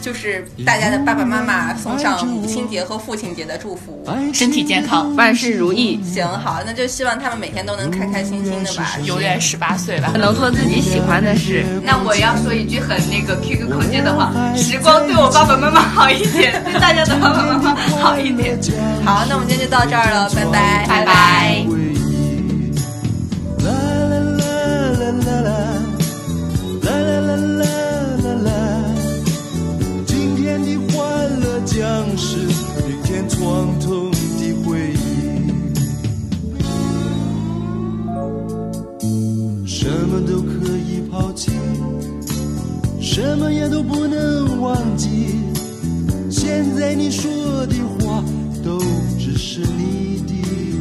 [0.04, 5.98] 就是大家的爸爸妈妈送上母亲节和父亲节的祝福，身体健康，万事如意。
[6.04, 11.64] 行好，那就希望他们每天都能开开心心的吧，永远十八岁吧，能做自己喜欢的事。
[11.86, 18.60] 那我要说一句很那个 QQ 空间的话，时光对我爸爸妈妈好一点，对大家的爸爸妈妈好一点。
[19.06, 21.83] 好，那我们今天就到这儿了，拜拜，拜拜。
[32.16, 34.96] 是明天创痛的回忆，
[39.66, 41.52] 什么都可以抛弃，
[43.02, 45.40] 什么也都不能忘记。
[46.30, 48.24] 现在你说的话，
[48.64, 48.78] 都
[49.18, 50.34] 只是你的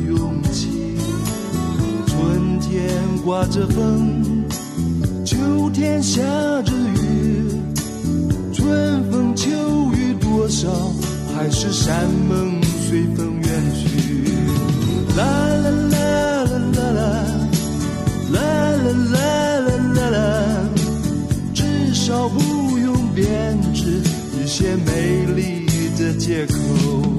[0.09, 0.69] 勇气。
[2.07, 2.93] 春天
[3.25, 4.45] 刮着风，
[5.25, 6.21] 秋天下
[6.63, 7.49] 着雨。
[8.53, 9.49] 春风秋
[9.95, 10.69] 雨多少，
[11.43, 13.89] 还是山盟随风远去。
[15.17, 15.99] 啦啦啦
[16.45, 17.03] 啦啦
[18.31, 18.41] 啦，啦
[18.79, 19.19] 啦啦
[19.59, 20.71] 啦啦啦，
[21.53, 24.01] 至少不用编织
[24.41, 25.67] 一些美丽
[25.99, 27.12] 的借口。